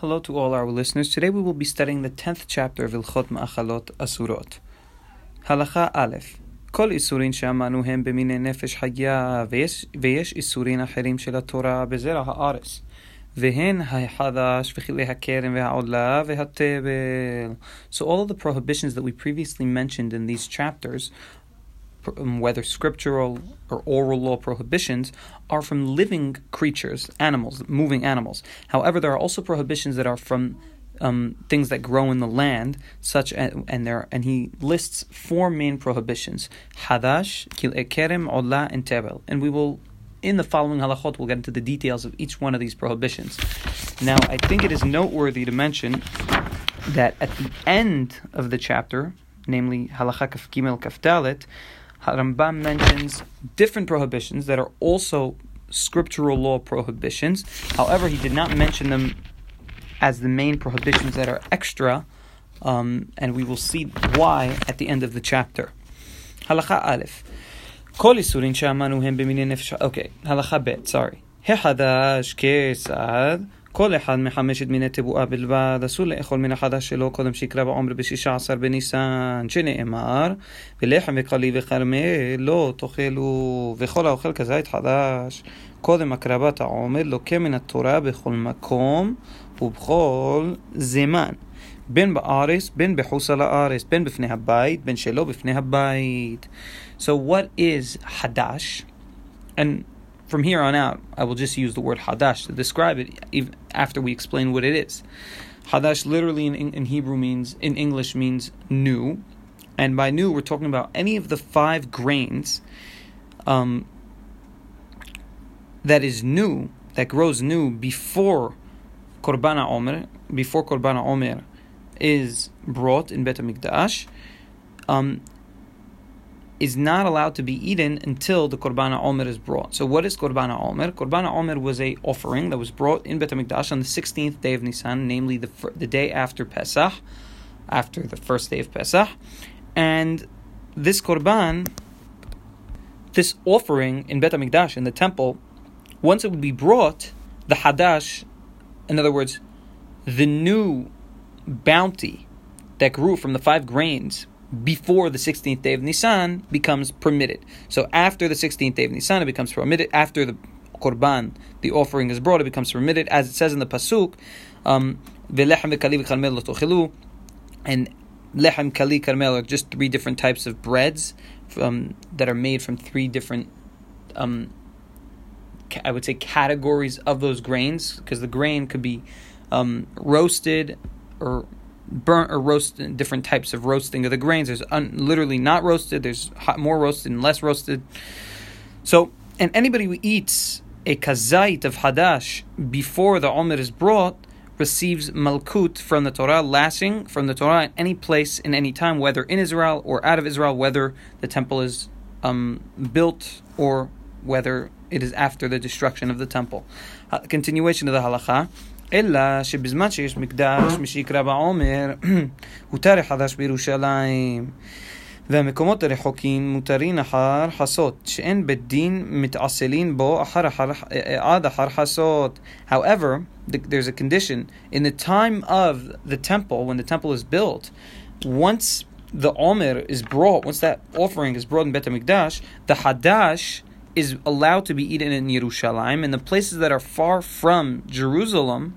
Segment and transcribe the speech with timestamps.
[0.00, 1.12] Hello to all our listeners.
[1.14, 4.58] Today we will be studying the 10th chapter of Ilchot Ma'achalot Asurot.
[5.48, 6.38] Halacha Aleph
[6.76, 12.80] כל איסורין שאמרנו הם במיני נפש חיה ויש, ויש איסורין אחרים של התורה בזרע הארץ
[13.36, 17.54] והן החדש וכלי הכרם והעולה והתבל
[17.92, 21.39] So all of the prohibitions that we previously mentioned in these chapters um,
[22.17, 23.39] whether scriptural
[23.69, 25.11] or oral law prohibitions,
[25.49, 28.43] are from living creatures, animals, moving animals.
[28.69, 30.57] However, there are also prohibitions that are from
[30.99, 35.49] um, things that grow in the land, such as, and there and he lists four
[35.49, 36.49] main prohibitions:
[36.87, 39.21] hadash, kil ekerem, olah, and tebel.
[39.27, 39.79] And we will,
[40.21, 43.37] in the following halachot, we'll get into the details of each one of these prohibitions.
[44.01, 46.03] Now, I think it is noteworthy to mention
[46.89, 49.13] that at the end of the chapter,
[49.47, 51.45] namely halacha kaf gimel kaf dalet,
[52.04, 53.22] Harambam mentions
[53.56, 55.36] different prohibitions that are also
[55.70, 57.44] scriptural law prohibitions.
[57.76, 59.16] However, he did not mention them
[60.00, 62.04] as the main prohibitions that are extra,
[62.62, 65.72] um, and we will see why at the end of the chapter.
[66.48, 67.24] Halacha Aleph.
[67.96, 69.72] כל איסורים שאמרנו הם במיני נפש...
[69.72, 71.16] אוקיי, הלכה ב', sorry.
[71.48, 73.38] החדש כיצד
[73.71, 78.35] כל אחד מחמשת מיני תבואה בלבד, אסור לאכול מן החדש שלו קודם שיקרא בעומר בשישה
[78.35, 80.33] עשר בניסן, שנאמר,
[80.81, 81.97] ולחם וקלי וכרמל
[82.37, 85.43] לא תאכלו, וכל האוכל כזית חדש,
[85.81, 89.15] קודם הקרבת העומר לוקה מן התורה בכל מקום
[89.61, 91.31] ובכל זמן.
[91.87, 96.47] בין בארץ, בין בחוץ על הארץ, בין בפני הבית, בין שלא בפני הבית.
[96.99, 98.83] So what is hadash?
[99.57, 99.83] And
[100.31, 103.09] from here on out, I will just use the word hadash to describe it
[103.73, 105.03] after we explain what it is.
[105.67, 109.21] Hadash literally in, in Hebrew means, in English means new.
[109.77, 112.61] And by new, we're talking about any of the five grains
[113.45, 113.85] um,
[115.83, 118.55] that is new, that grows new before
[119.21, 121.43] Korban Omer, before Korban Omer
[121.99, 124.07] is brought in Bet HaMikdash.
[124.87, 125.21] Um,
[126.61, 129.73] is not allowed to be eaten until the Korban Omer is brought.
[129.73, 130.91] So what is Korban Omer?
[130.91, 134.53] Korban Omer was a offering that was brought in Bet HaMikdash on the 16th day
[134.53, 136.93] of Nisan, namely the, the day after Pesach,
[137.67, 139.09] after the first day of Pesach.
[139.75, 140.27] And
[140.75, 141.67] this Korban,
[143.13, 145.39] this offering in Bet HaMikdash, in the temple,
[146.03, 147.11] once it would be brought,
[147.47, 148.23] the Hadash,
[148.87, 149.39] in other words,
[150.05, 150.91] the new
[151.47, 152.27] bounty
[152.77, 154.27] that grew from the five grains
[154.63, 157.45] before the 16th day of Nisan becomes permitted.
[157.69, 159.89] So after the 16th day of Nisan, it becomes permitted.
[159.93, 160.35] After the
[160.81, 161.31] Korban,
[161.61, 163.07] the offering is brought, it becomes permitted.
[163.07, 164.15] As it says in the Pasuk,
[164.65, 164.99] um,
[167.63, 167.93] and
[168.35, 171.13] lechem, kali, karmel are just three different types of breads
[171.47, 173.49] from, that are made from three different,
[174.15, 174.53] um,
[175.85, 179.03] I would say, categories of those grains, because the grain could be
[179.51, 180.77] um, roasted
[181.19, 181.45] or
[181.91, 184.47] burnt or roasted, different types of roasting of the grains.
[184.47, 186.03] There's un, literally not roasted.
[186.03, 187.81] There's hot, more roasted and less roasted.
[188.83, 194.15] So, and anybody who eats a kazait of hadash before the omer is brought
[194.57, 198.99] receives malkut from the Torah, lasting from the Torah in any place, in any time,
[198.99, 201.89] whether in Israel or out of Israel, whether the temple is
[202.23, 202.61] um,
[202.93, 203.89] built or
[204.23, 206.65] whether it is after the destruction of the temple.
[207.11, 208.49] Uh, continuation of the halacha.
[208.92, 211.94] אלא שבזמן שיש מקדש, מי שיקרא בעומר,
[212.70, 214.50] הותר החדש בירושלים.
[215.30, 220.70] והמקומות הרחוקים מותרים אחר חסות, שאין בית דין מתעסלין בו אחר, אחר,
[221.18, 222.38] עד אחר חסות.
[222.70, 224.48] However, there's a condition.
[224.72, 227.70] In the time of the temple, when the temple is built,
[228.24, 233.62] once the Omer is brought, once that offering is brought in Bet HaMikdash, the Hadash
[233.96, 238.76] is allowed to be eaten in Yerushalayim, and the places that are far from Jerusalem,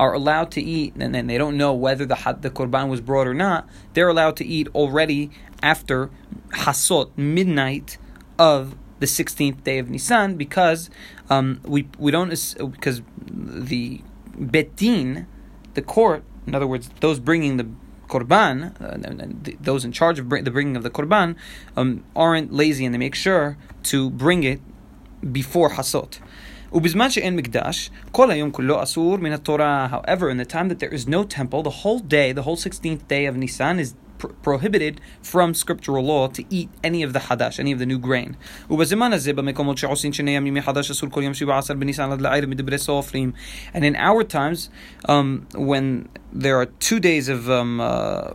[0.00, 3.26] are allowed to eat, and then they don't know whether the the korban was brought
[3.26, 3.68] or not.
[3.92, 5.30] They're allowed to eat already
[5.62, 6.10] after
[6.64, 7.98] hasot midnight
[8.38, 10.88] of the 16th day of Nisan because
[11.28, 12.30] um, we we don't
[12.70, 14.00] because the
[14.50, 15.26] beit din,
[15.74, 17.68] the court, in other words, those bringing the
[18.08, 21.36] korban, uh, those in charge of bring, the bringing of the korban,
[21.76, 24.60] um, aren't lazy and they make sure to bring it
[25.30, 26.20] before hasot.
[26.73, 29.87] ובזמן שאין מקדש, כל היום כולו אסור מן התורה.
[29.91, 33.07] However, in the time that there is no temple, the whole day, the whole 16th
[33.07, 37.71] day of Nisan is prohibited from scriptural law to eat any of the hadash, any
[37.71, 38.37] of the new grain.
[43.73, 44.69] And in our times,
[45.07, 48.31] um, when there are two days of, um, uh,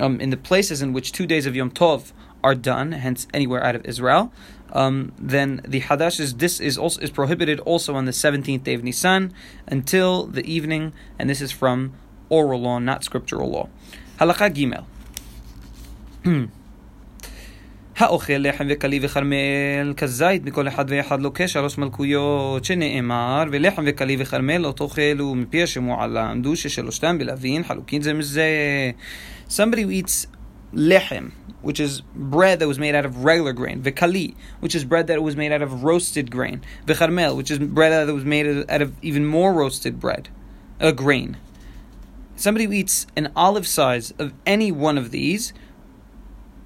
[0.00, 2.12] um, in the places in which two days of Yom Tov
[2.42, 4.32] are done, hence anywhere out of Israel,
[4.76, 8.74] um, then the hadash is this is also is prohibited also on the seventeenth day
[8.74, 9.32] of Nisan
[9.66, 11.92] until the evening, and this is from
[12.28, 13.68] oral law, not scriptural law.
[14.18, 14.84] Halakha gimel.
[17.96, 24.58] האוכל לחם וכלי וכרמל כזית מכל אחד ואחד לוקה שלוש מלכויות שנאמר ולחם וכלי וכרמל
[24.58, 28.44] לא תאכלו מפי השמוע למדו ששלושתם בלווין חלוקים זה מזה
[29.48, 30.26] Somebody who eats
[30.73, 31.31] lechem,
[31.61, 35.21] which is bread that was made out of regular grain, v'kali, which is bread that
[35.23, 38.93] was made out of roasted grain, v'charmel, which is bread that was made out of
[39.01, 40.29] even more roasted bread,
[40.79, 41.37] a grain.
[42.35, 45.53] Somebody who eats an olive size of any one of these,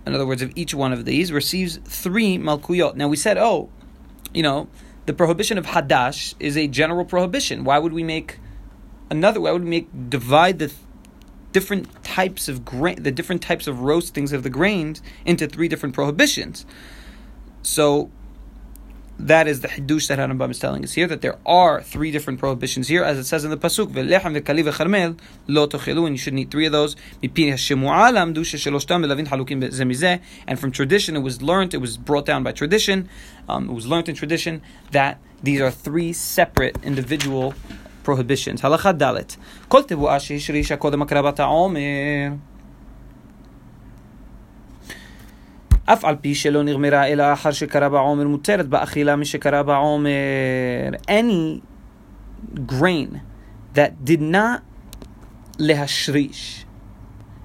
[0.05, 2.95] in other words, of each one of these, receives three malkuyot.
[2.95, 3.69] Now we said, oh,
[4.33, 4.67] you know,
[5.05, 7.63] the prohibition of hadash is a general prohibition.
[7.63, 8.39] Why would we make
[9.09, 9.41] another?
[9.41, 10.71] Why would we make divide the
[11.51, 15.95] different types of grain, the different types of roastings of the grains into three different
[15.95, 16.65] prohibitions.
[17.61, 18.09] So
[19.27, 22.39] that is the hidush that Harambam is telling us here that there are three different
[22.39, 23.95] prohibitions here, as it says in the pasuk
[26.05, 26.95] and you shouldn't eat three of those.
[30.47, 33.09] And from tradition, it was learned, it was brought down by tradition,
[33.47, 34.61] um, it was learned in tradition
[34.91, 37.53] that these are three separate individual
[38.10, 38.60] prohibitions.
[38.62, 39.14] הלכה ד'
[39.68, 41.80] כל תבואה שהשרישה קודם הקרבת העומר
[45.84, 50.10] אף על פי שלא נגמרה אלא אחר שקרה בעומר מותרת באכילה משקרה בעומר.
[51.08, 51.60] Any
[52.66, 53.20] grain
[53.74, 54.60] that did not
[55.58, 56.64] להשריש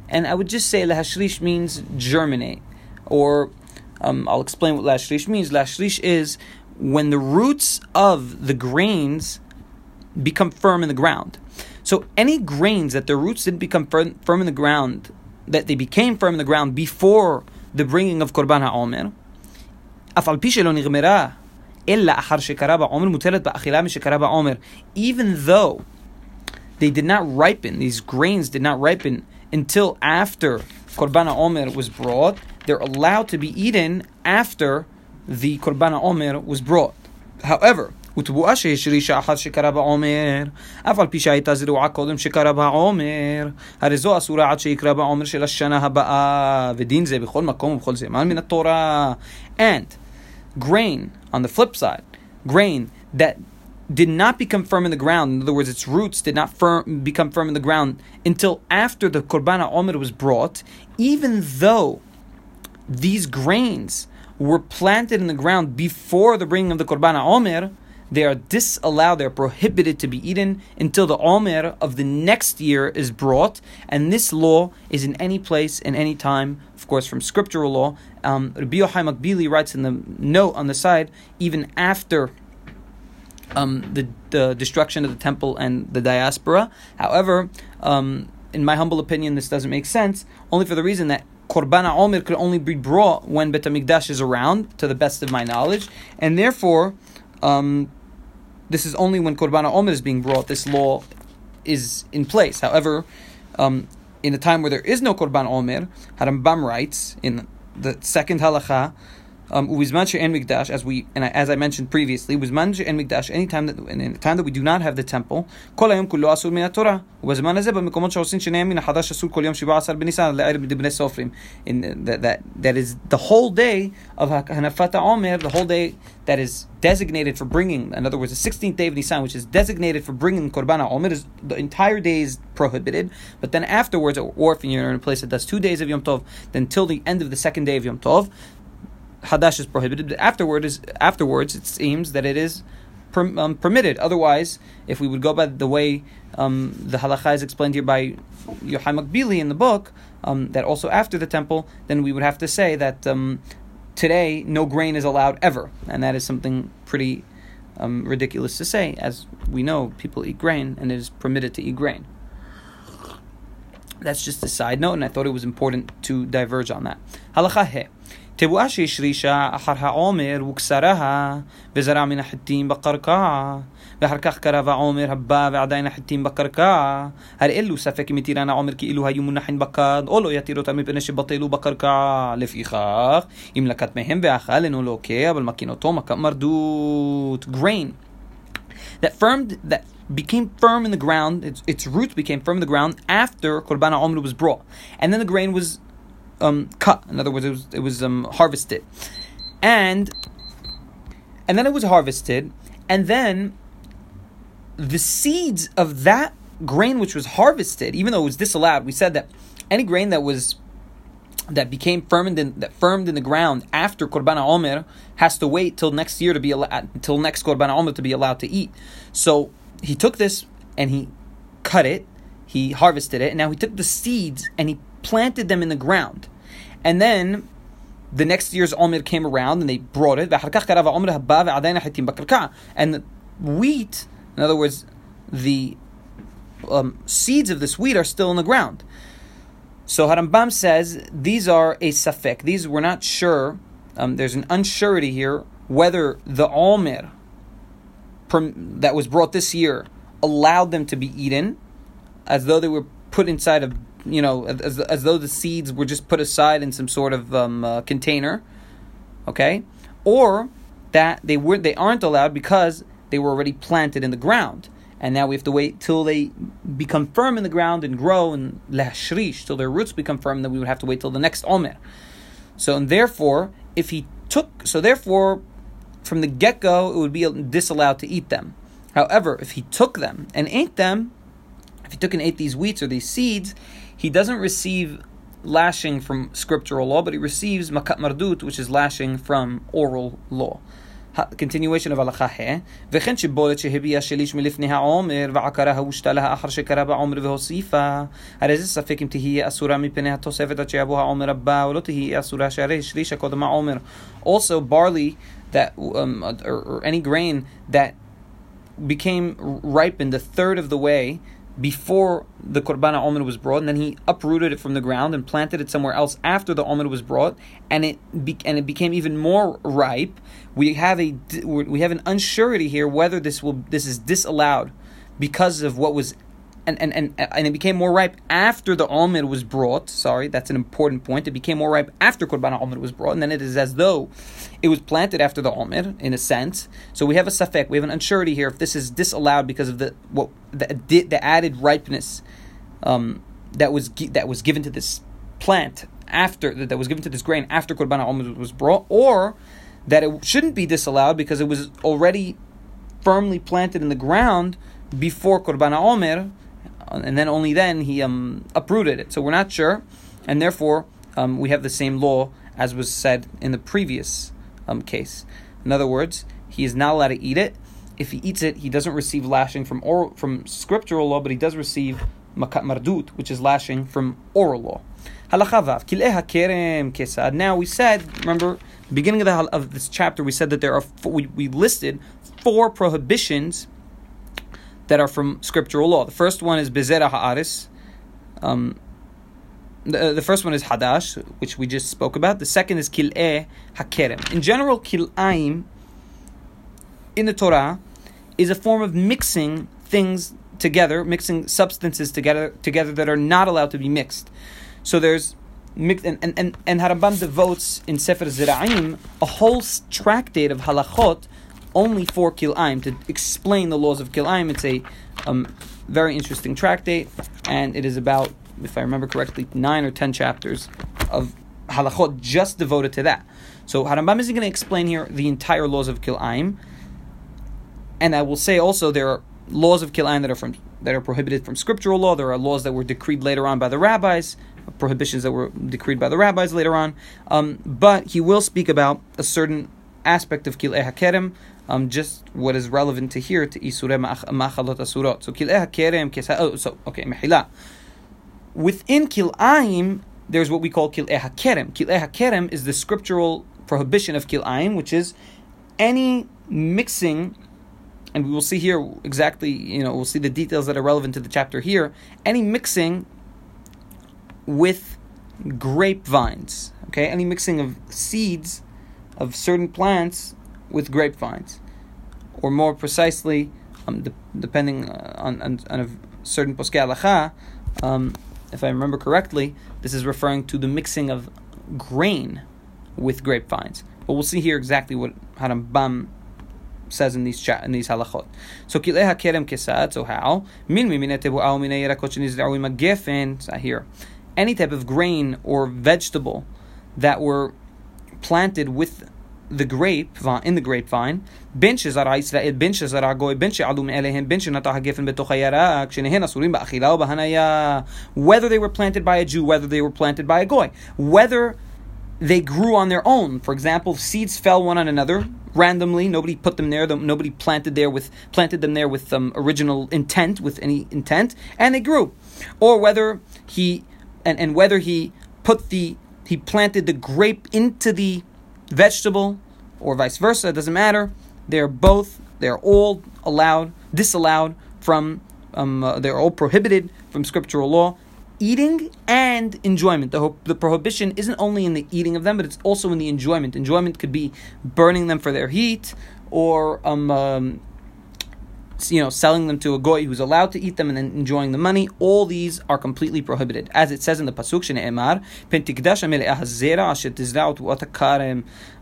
[0.09, 2.61] and I would just say להשריש means germinate
[3.05, 3.49] or
[4.01, 5.51] um, I'll explain what להשריש means.
[5.51, 6.37] להשריש is
[6.79, 9.39] when the roots of the grains
[10.22, 11.38] become firm in the ground.
[11.82, 15.12] So any grains that their roots didn't become firm, firm in the ground,
[15.46, 19.12] that they became firm in the ground before the bringing of Korban HaOmer,
[24.94, 25.84] even though
[26.78, 30.58] they did not ripen, these grains did not ripen until after
[30.96, 34.86] Korban HaOmer was brought, they're allowed to be eaten after
[35.28, 36.94] the Korban HaOmer was brought.
[37.44, 40.43] However, ותבואה שהשרישה אחת שקרה בעומר,
[40.83, 43.47] אף על פי שהייתה זרועה קודם שקרה בעומר,
[43.81, 48.29] הרי זו אסורה עד שיקרא בעומר של השנה הבאה, ודין זה בכל מקום ובכל זמן
[48.29, 49.13] מן התורה.
[49.59, 49.95] And
[50.59, 52.03] grain, on the flip side,
[52.47, 53.37] grain that
[53.93, 55.33] did not become firm in the ground.
[55.33, 59.09] In other words, its roots did not firm, become firm in the ground until after
[59.09, 60.63] the Korban Omer was brought,
[60.97, 62.01] even though
[62.87, 64.07] these grains
[64.39, 67.71] were planted in the ground before the bringing of the Korban Omer,
[68.10, 72.88] they are disallowed, they're prohibited to be eaten until the Omer of the next year
[72.88, 73.60] is brought.
[73.88, 77.96] And this law is in any place, in any time, of course, from scriptural law.
[78.22, 82.30] Um, Rabbi Yochai Makbili writes in the note on the side, even after
[83.54, 86.70] um, the, the destruction of the temple and the diaspora.
[86.98, 87.48] However,
[87.80, 91.88] um, in my humble opinion, this doesn't make sense, only for the reason that Korban
[91.88, 95.44] Omer could only be brought when Bet HaMikdash is around, to the best of my
[95.44, 95.88] knowledge,
[96.18, 96.94] and therefore,
[97.42, 97.90] um,
[98.70, 101.02] this is only when Korban Omer is being brought, this law
[101.64, 102.60] is in place.
[102.60, 103.04] However,
[103.58, 103.88] um,
[104.22, 105.88] in a time where there is no Korban Omer,
[106.18, 108.92] Harambam writes in the second halacha
[109.51, 113.29] um, and mikdash, as we and as I mentioned previously, and mikdash.
[113.29, 115.45] Any time that in the time that we do not have the temple,
[115.75, 116.97] כל היום כולו אסור מן התורה.
[117.23, 120.91] ובזמן הזה במקומות שעושים שניהם מן החדש אסור כל יום שבעה עשר בניסן לערב דבני
[120.91, 121.29] סופרים.
[121.65, 126.67] That that that is the whole day of hanafat Omer, the whole day that is
[126.79, 127.93] designated for bringing.
[127.93, 131.11] In other words, the 16th day of Nisan, which is designated for bringing korban Omer,
[131.11, 133.11] is the entire day is prohibited.
[133.41, 136.01] But then afterwards, or if you're in a place that does two days of Yom
[136.01, 138.31] Tov, then till the end of the second day of Yom Tov
[139.26, 140.12] hadash is prohibited.
[140.14, 142.62] Afterward is afterwards, it seems that it is
[143.12, 143.98] per, um, permitted.
[143.98, 146.04] Otherwise, if we would go by the way
[146.36, 148.16] um, the halacha is explained here by
[148.64, 149.92] Yochai Makbili in the book,
[150.24, 153.40] um, that also after the temple, then we would have to say that um,
[153.94, 157.24] today no grain is allowed ever, and that is something pretty
[157.78, 158.94] um, ridiculous to say.
[158.98, 162.06] As we know, people eat grain, and it is permitted to eat grain.
[164.00, 166.98] That's just a side note, and I thought it was important to diverge on that.
[167.34, 167.86] Halacha he.
[168.38, 171.44] تبقاش شريشة أحرها عمر وكسرها
[171.76, 173.64] بزرع من حتين بقرقاعة
[174.02, 179.22] بحركاخ كرافا عمر هبا بعدين حتين بقركا هر إلو سفك متيران عمر كي إلو هايو
[179.22, 180.08] منحن بقاد.
[180.08, 181.50] أولو يتيرو تيرو تامي بنش بطيلو
[182.36, 183.24] لفي خاخ
[183.56, 187.88] يملكت مهم بأخال إنو لوكي أبل ما كينو توما مردوت grain.
[189.00, 191.44] That firmed that became firm in the ground.
[191.44, 194.62] Its, its roots became firm in the ground after Korban عمر was brought.
[195.00, 195.80] And then the grain was
[196.40, 197.04] um, cut.
[197.08, 198.84] In other words, it was, it was um, harvested.
[199.62, 200.10] And
[201.48, 202.52] and then it was harvested,
[202.88, 203.56] and then
[204.76, 209.14] the seeds of that grain which was harvested, even though it was disallowed, we said
[209.14, 209.28] that
[209.70, 210.56] any grain that was
[211.48, 214.84] that became firmed in that firmed in the ground after Korban Omer
[215.16, 218.12] has to wait till next year to be allowed till next Korban Omer to be
[218.12, 218.70] allowed to eat.
[219.12, 219.50] So
[219.82, 221.08] he took this and he
[221.62, 222.06] cut it,
[222.46, 225.76] he harvested it, and now he took the seeds and he planted them in the
[225.76, 226.28] ground.
[226.82, 227.48] And then
[228.12, 230.32] the next year's Omer came around and they brought it.
[230.32, 230.42] And
[232.94, 233.02] the
[233.40, 234.84] wheat, in other words,
[235.30, 235.76] the
[236.68, 238.82] um, seeds of this wheat are still in the ground.
[239.86, 242.42] So Harambam says these are a safek.
[242.42, 243.58] These we're not sure.
[243.96, 247.12] Um, there's an unsurety here whether the Omer
[248.30, 249.86] that was brought this year
[250.22, 251.56] allowed them to be eaten,
[252.26, 253.74] as though they were put inside of
[254.12, 257.34] you know as, as though the seeds were just put aside in some sort of
[257.34, 258.42] um, uh, container,
[259.28, 259.62] okay,
[260.04, 260.48] or
[260.92, 265.14] that they were they aren't allowed because they were already planted in the ground and
[265.14, 266.30] now we have to wait till they
[266.76, 270.42] become firm in the ground and grow and lashrish till their roots become firm.
[270.42, 271.76] Then we would have to wait till the next omer.
[272.56, 275.42] So and therefore, if he took, so therefore,
[276.02, 278.54] from the get go, it would be disallowed to eat them.
[278.94, 281.12] However, if he took them and ate them,
[281.84, 283.54] if he took and ate these wheats or these seeds,
[283.95, 285.01] he doesn't receive
[285.43, 290.59] lashing from scriptural law, but he receives makat mardut, which is lashing from oral law
[291.37, 292.57] continuation of הלכה ה'
[292.91, 298.01] וכן שיבולת שהביאה שליש מלפני העומר ועקרה הושתה לה אחר שקרה בעומר והוסיפה
[298.41, 302.19] הרי זה ספק אם תהיה אסורה מפני התוספת עד שיבוא העומר הבא או לא תהיה
[302.19, 303.77] אסורה שהרי שלישה קודם העומר
[304.25, 305.15] also barley
[305.53, 307.93] that um, or, or any grain that
[308.87, 311.19] became ripened a third of the way
[311.60, 315.26] before the Korban Omer was brought, and then he uprooted it from the ground and
[315.26, 317.36] planted it somewhere else after the Omer was brought,
[317.70, 320.20] and it be, and it became even more ripe.
[320.54, 324.70] We have a we have an unsurety here whether this will this is disallowed
[325.18, 326.14] because of what was
[326.66, 329.88] and, and, and, and it became more ripe after the Omer was brought.
[329.88, 331.28] Sorry, that's an important point.
[331.28, 334.10] It became more ripe after Korban Omer was brought, and then it is as though
[334.62, 336.68] it was planted after the Omer, in a sense.
[336.92, 339.68] So we have a safek, we have an unsurety here if this is disallowed because
[339.68, 342.22] of the what the, the added ripeness
[342.82, 345.02] um, that was that was given to this
[345.38, 349.36] plant after that was given to this grain after Korban Omer was brought, or
[349.86, 352.36] that it shouldn't be disallowed because it was already
[353.02, 354.56] firmly planted in the ground
[354.98, 356.30] before Korban Omer
[356.90, 359.12] and then only then he um, uprooted it.
[359.12, 359.82] So we're not sure,
[360.26, 364.32] and therefore um, we have the same law as was said in the previous
[364.66, 365.26] um, case.
[365.64, 367.54] In other words, he is not allowed to eat it.
[367.98, 371.36] If he eats it, he doesn't receive lashing from oral, from scriptural law, but he
[371.36, 372.02] does receive
[372.36, 374.80] makat mardut, which is lashing from oral law.
[377.32, 378.58] Now we said, remember,
[378.92, 381.98] beginning of, the, of this chapter, we said that there are we, we listed
[382.42, 383.66] four prohibitions
[384.88, 386.04] that are from scriptural law.
[386.04, 387.68] The first one is Bezerah Ha'aris.
[388.42, 388.78] Um,
[389.84, 392.38] the, the first one is Hadash, which we just spoke about.
[392.38, 394.32] The second is Kil'eh Hakerem.
[394.32, 395.64] In general, Kil'aim
[397.14, 397.78] in the Torah
[398.36, 403.70] is a form of mixing things together, mixing substances together together that are not allowed
[403.70, 404.30] to be mixed.
[404.82, 405.36] So there's
[405.74, 411.24] mixed, and, and, and, and devotes in Sefer Zira'im a whole tractate of halachot
[411.76, 414.50] only for Kil'aim to explain the laws of Kil'aim.
[414.50, 414.82] It's a
[415.26, 415.46] um,
[415.86, 417.08] very interesting tractate,
[417.46, 418.32] and it is about,
[418.64, 420.68] if I remember correctly, nine or ten chapters
[421.10, 421.36] of
[421.68, 423.26] halachot just devoted to that.
[423.66, 426.56] So Harambam is going to explain here the entire laws of Kil'aim,
[428.00, 431.00] and I will say also there are laws of Kil'aim that are from that are
[431.00, 432.14] prohibited from scriptural law.
[432.14, 434.36] There are laws that were decreed later on by the rabbis,
[434.78, 436.94] prohibitions that were decreed by the rabbis later on.
[437.28, 439.68] Um, but he will speak about a certain
[440.04, 441.34] aspect of Kil'eh HaKerem,
[441.68, 445.22] um, just what is relevant to here to Isure Ma'achalot Asurot.
[445.22, 447.46] So Kil'eh HaKerem, Kesa, oh, so, okay, Mehila.
[448.54, 451.72] Within Kil'aim, there's what we call Kil'eh HaKerem.
[451.72, 455.14] Kil'eh HaKerem is the scriptural prohibition of Kil'aim, which is
[455.78, 457.36] any mixing
[458.14, 461.12] and we will see here exactly, you know, we'll see the details that are relevant
[461.12, 461.92] to the chapter here.
[462.24, 463.04] Any mixing
[464.46, 464.96] with
[465.58, 467.08] grapevines, okay?
[467.08, 468.62] Any mixing of seeds
[469.18, 470.34] of certain plants
[470.70, 471.60] with grapevines,
[472.42, 473.50] or more precisely,
[473.86, 475.88] um, de- depending uh, on, on, on, a
[476.22, 477.32] certain poskei halacha,
[477.82, 478.12] um,
[478.52, 481.30] if I remember correctly, this is referring to the mixing of
[481.76, 482.42] grain
[482.96, 483.84] with grapevines.
[484.06, 486.08] But we'll see here exactly what Harambam
[486.88, 488.26] says in these chat in these halachot.
[488.66, 489.92] So kilei hakerem kesad.
[489.92, 493.58] So how min mimine tebu'au mine yerakot imagefen.
[493.58, 493.84] Here,
[494.36, 496.44] any type of grain or vegetable
[496.96, 497.52] that were
[498.20, 499.10] planted with
[499.50, 501.22] the grape, grapevine in the grapevine
[501.54, 505.86] benches are is that benches are goy benches alum elehen benches nata hagefen betoch hayara
[505.86, 510.26] kshenehen asurim ba'achila u'bahanaya whether they were planted by a Jew whether they were planted
[510.26, 510.70] by a goy.
[510.96, 511.56] Whether
[512.18, 513.40] they grew on their own.
[513.40, 517.88] For example seeds fell one on another randomly nobody put them there nobody planted there
[517.88, 522.12] with planted them there with um, original intent with any intent and they grew.
[522.58, 523.84] Or whether he
[524.24, 525.12] and, and whether he
[525.44, 528.22] put the he planted the grape into the
[528.68, 529.38] vegetable
[529.80, 531.10] or vice versa, it doesn't matter.
[531.48, 535.20] They're both, they're all allowed, disallowed from,
[535.54, 537.96] um, uh, they're all prohibited from scriptural law.
[538.38, 540.12] Eating and enjoyment.
[540.12, 543.08] The, the prohibition isn't only in the eating of them, but it's also in the
[543.08, 543.56] enjoyment.
[543.56, 544.30] Enjoyment could be
[544.62, 545.94] burning them for their heat
[546.30, 547.60] or um, um,
[548.90, 551.52] you know, selling them to a goy who's allowed to eat them and then enjoying
[551.52, 553.70] the money, all these are completely prohibited.
[553.72, 556.02] As it says in the pasuk, "Shene'emar pentikdash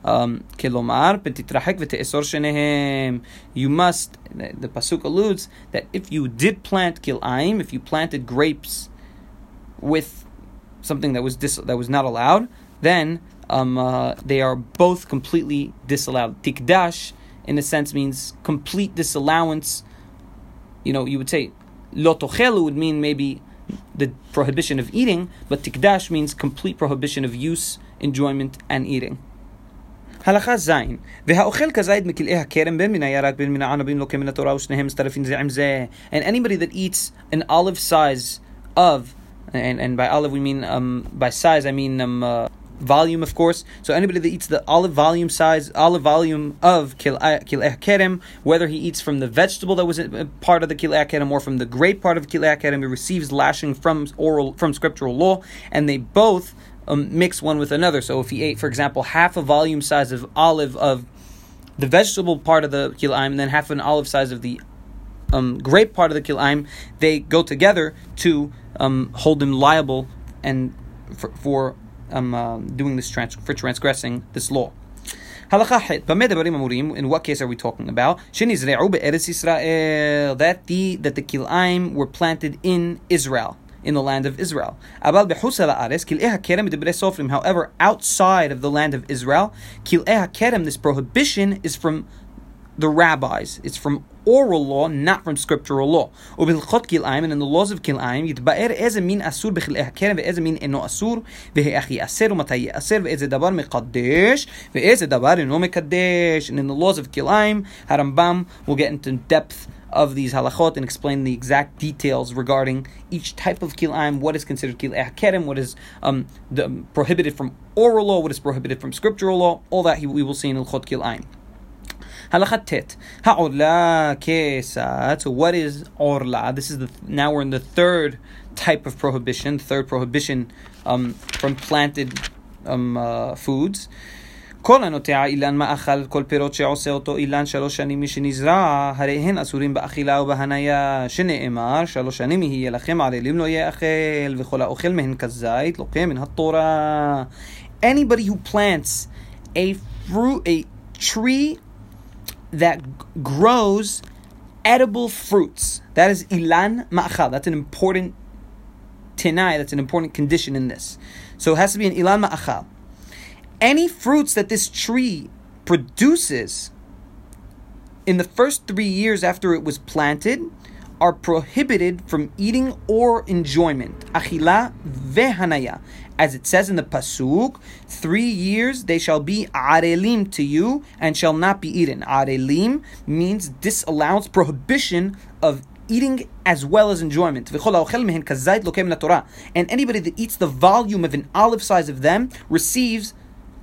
[0.05, 3.23] um, kelomar pentitrahek v'te'esor shenehem."
[3.55, 4.19] You must.
[4.35, 8.89] The pasuk alludes that if you did plant kilaim, if you planted grapes
[9.81, 10.25] with
[10.83, 12.49] something that was dis- that was not allowed,
[12.81, 16.43] then um, uh, they are both completely disallowed.
[16.43, 17.13] Tikdash
[17.46, 19.84] in a sense means complete disallowance.
[20.84, 21.52] You know, you would say
[21.96, 23.42] lotochelu would mean maybe
[23.96, 29.18] the prohibition of eating, but tikdash means complete prohibition of use, enjoyment, and eating.
[30.26, 30.72] הלכה ז'
[31.28, 35.24] והאוכל כזית מכלאי הכרם בין מן הירק בין מן הענבים לוקה מן התורה ושניהם מצטרפים
[35.24, 38.40] זה עם זה and anybody that eats an olive size
[38.78, 39.16] of
[39.54, 42.48] and, and by olive we mean um, by size I mean um, uh,
[42.81, 43.65] volume, of course.
[43.83, 48.77] So anybody that eats the olive volume size, olive volume of kil'eh kerem, whether he
[48.77, 50.01] eats from the vegetable that was
[50.41, 53.33] part of the kil'eh kerem or from the grape part of kil'eh kerem, he receives
[53.33, 56.55] lashing from oral from scriptural law, and they both
[56.87, 58.01] um, mix one with another.
[58.01, 61.07] So if he ate, for example, half a volume size of olive of
[61.79, 64.61] the vegetable part of the kilaim, and then half an olive size of the
[65.33, 66.67] um, grape part of the kilaim,
[66.99, 70.07] they go together to um, hold him liable
[70.43, 70.75] and
[71.17, 71.77] for, for
[72.15, 74.73] um, uh, doing this trans- for transgressing this law.
[75.51, 78.19] In what case are we talking about?
[80.39, 84.77] That the that the kilaim were planted in Israel in the land of Israel.
[85.03, 85.35] However,
[87.79, 89.53] outside of the land of Israel,
[89.85, 92.07] this prohibition is from
[92.79, 93.61] the rabbis.
[93.63, 96.11] It's from oral law, not from scriptural law.
[96.39, 100.85] and in the laws of Kil'aim, يتبقر إذا مين أسور بخل إحكام وإذا مين إنه
[100.85, 101.23] أسور
[106.49, 110.85] and in the laws of Kil'aim, Harambam will get into depth of these halachot and
[110.85, 115.57] explain the exact details regarding each type of kilaim, what is considered kil'ah kerem, what
[115.57, 119.85] is um, the, um, prohibited from oral law, what is prohibited from scriptural law, all
[119.85, 121.25] that he, we will see in Ilchot Kilaim.
[122.34, 122.96] Halakha tet.
[123.24, 125.22] Ha'orla kesat.
[125.22, 126.52] So what is orla?
[126.54, 128.20] This is the now we're in the third
[128.56, 130.52] type of prohibition, third prohibition
[130.86, 132.20] um, from planted
[132.66, 133.88] um, uh, foods.
[134.62, 139.74] כל הנוטע אילן מאכל, כל פירות שעושה אותו אילן שלוש שנים משנזרע, הרי הן אסורים
[139.74, 143.86] באכילה ובהניה, שנאמר, שלוש שנים יהיה לכם ערלים לא יאכל,
[144.38, 147.24] וכל האוכל מהן כזית, לוקה מן התורה.
[147.84, 149.08] Anybody who plants
[149.56, 149.76] a
[150.10, 150.66] fruit, a
[151.00, 151.58] tree
[152.59, 154.03] that grows
[154.65, 155.83] edible fruits.
[155.95, 157.31] That is ilan ma'achal.
[157.31, 158.15] That's an important
[159.17, 160.99] tenai, that's an important condition in this.
[161.39, 162.67] So it has to be an ilan ma'achal.
[163.61, 165.31] Any fruits that this tree
[165.65, 166.71] produces
[168.07, 170.41] in the first three years after it was planted
[171.01, 173.99] are prohibited from eating or enjoyment.
[174.13, 175.81] Achila vehanaya.
[176.19, 177.57] As it says in the Pasuk,
[177.89, 182.03] three years they shall be arelim to you and shall not be eaten.
[182.03, 187.51] Arelim means disallowance, prohibition of eating as well as enjoyment.
[187.51, 187.61] And
[189.71, 193.15] anybody that eats the volume of an olive size of them receives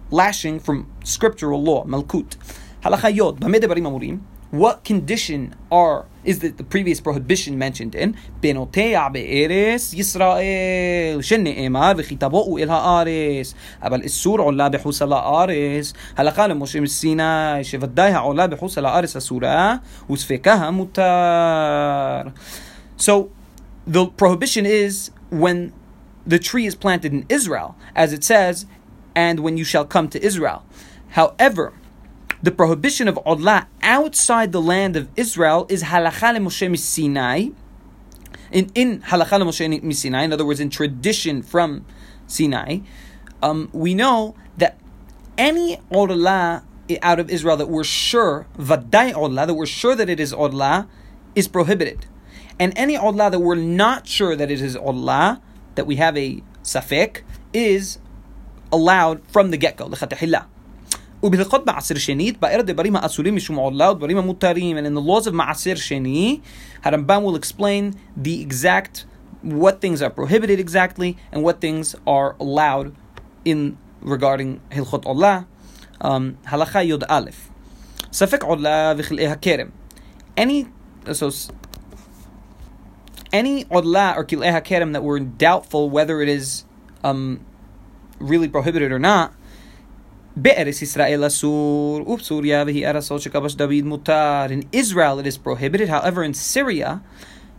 [0.10, 2.36] lashing from scriptural law, malkut.
[4.52, 12.17] What condition are is the, the previous prohibition mentioned in בנותיה בארץ ישראל שנאמר וכי
[12.17, 17.23] תבואו אל הארץ אבל איסור עולה בחוץ על הארץ הלכה למשה מסיני
[17.63, 19.77] שוודאי העולה בחוץ על הארץ אסורה
[20.11, 22.23] וספקה המותר
[22.99, 23.13] So
[23.87, 25.73] the prohibition is when
[26.27, 28.67] the tree is planted in Israel as it says
[29.15, 30.63] and when you shall come to Israel
[31.19, 31.73] however
[32.44, 37.50] the prohibition of Odla outside the land of Israel is halacha Moshe Sinai.
[38.52, 41.86] In, in halacha Moshe Sinai, in other words, in tradition from
[42.26, 42.80] Sinai,
[43.44, 44.80] um, we know that
[45.38, 46.64] any Odla
[47.02, 50.88] out of Israel that we're sure, vaday Odla, that we're sure that it is Odla,
[51.36, 52.06] is prohibited.
[52.60, 55.42] And any Odla that we're not sure that it is Odla,
[55.76, 57.22] that we have a safek,
[57.54, 58.00] is
[58.72, 60.46] allowed from the get go, lechatechila.
[61.23, 65.33] ובהלכות מעשר שנית, באר דברים האסורים משום עולה ודברים המותרים, and in the laws of
[65.33, 66.41] מעשר שני,
[66.85, 69.05] הרמב"ם will explain the exact,
[69.45, 72.93] what things are prohibited exactly, and what things are allowed
[73.47, 75.41] in regarding הלכות עולה.
[76.03, 76.07] Um,
[76.47, 77.21] הלכה י"א
[78.13, 79.67] ספק עולה וכלאי הכרם.
[80.41, 80.65] Any,
[81.07, 81.53] so,
[83.33, 86.65] any עולה or כלאי הכרם that were doubtful whether it is
[87.05, 87.41] um,
[88.21, 89.33] really prohibited or not,
[90.36, 94.50] Israel asur, vehi shekabash David mutar.
[94.50, 95.90] In Israel it is prohibited.
[95.90, 97.02] However, in Syria,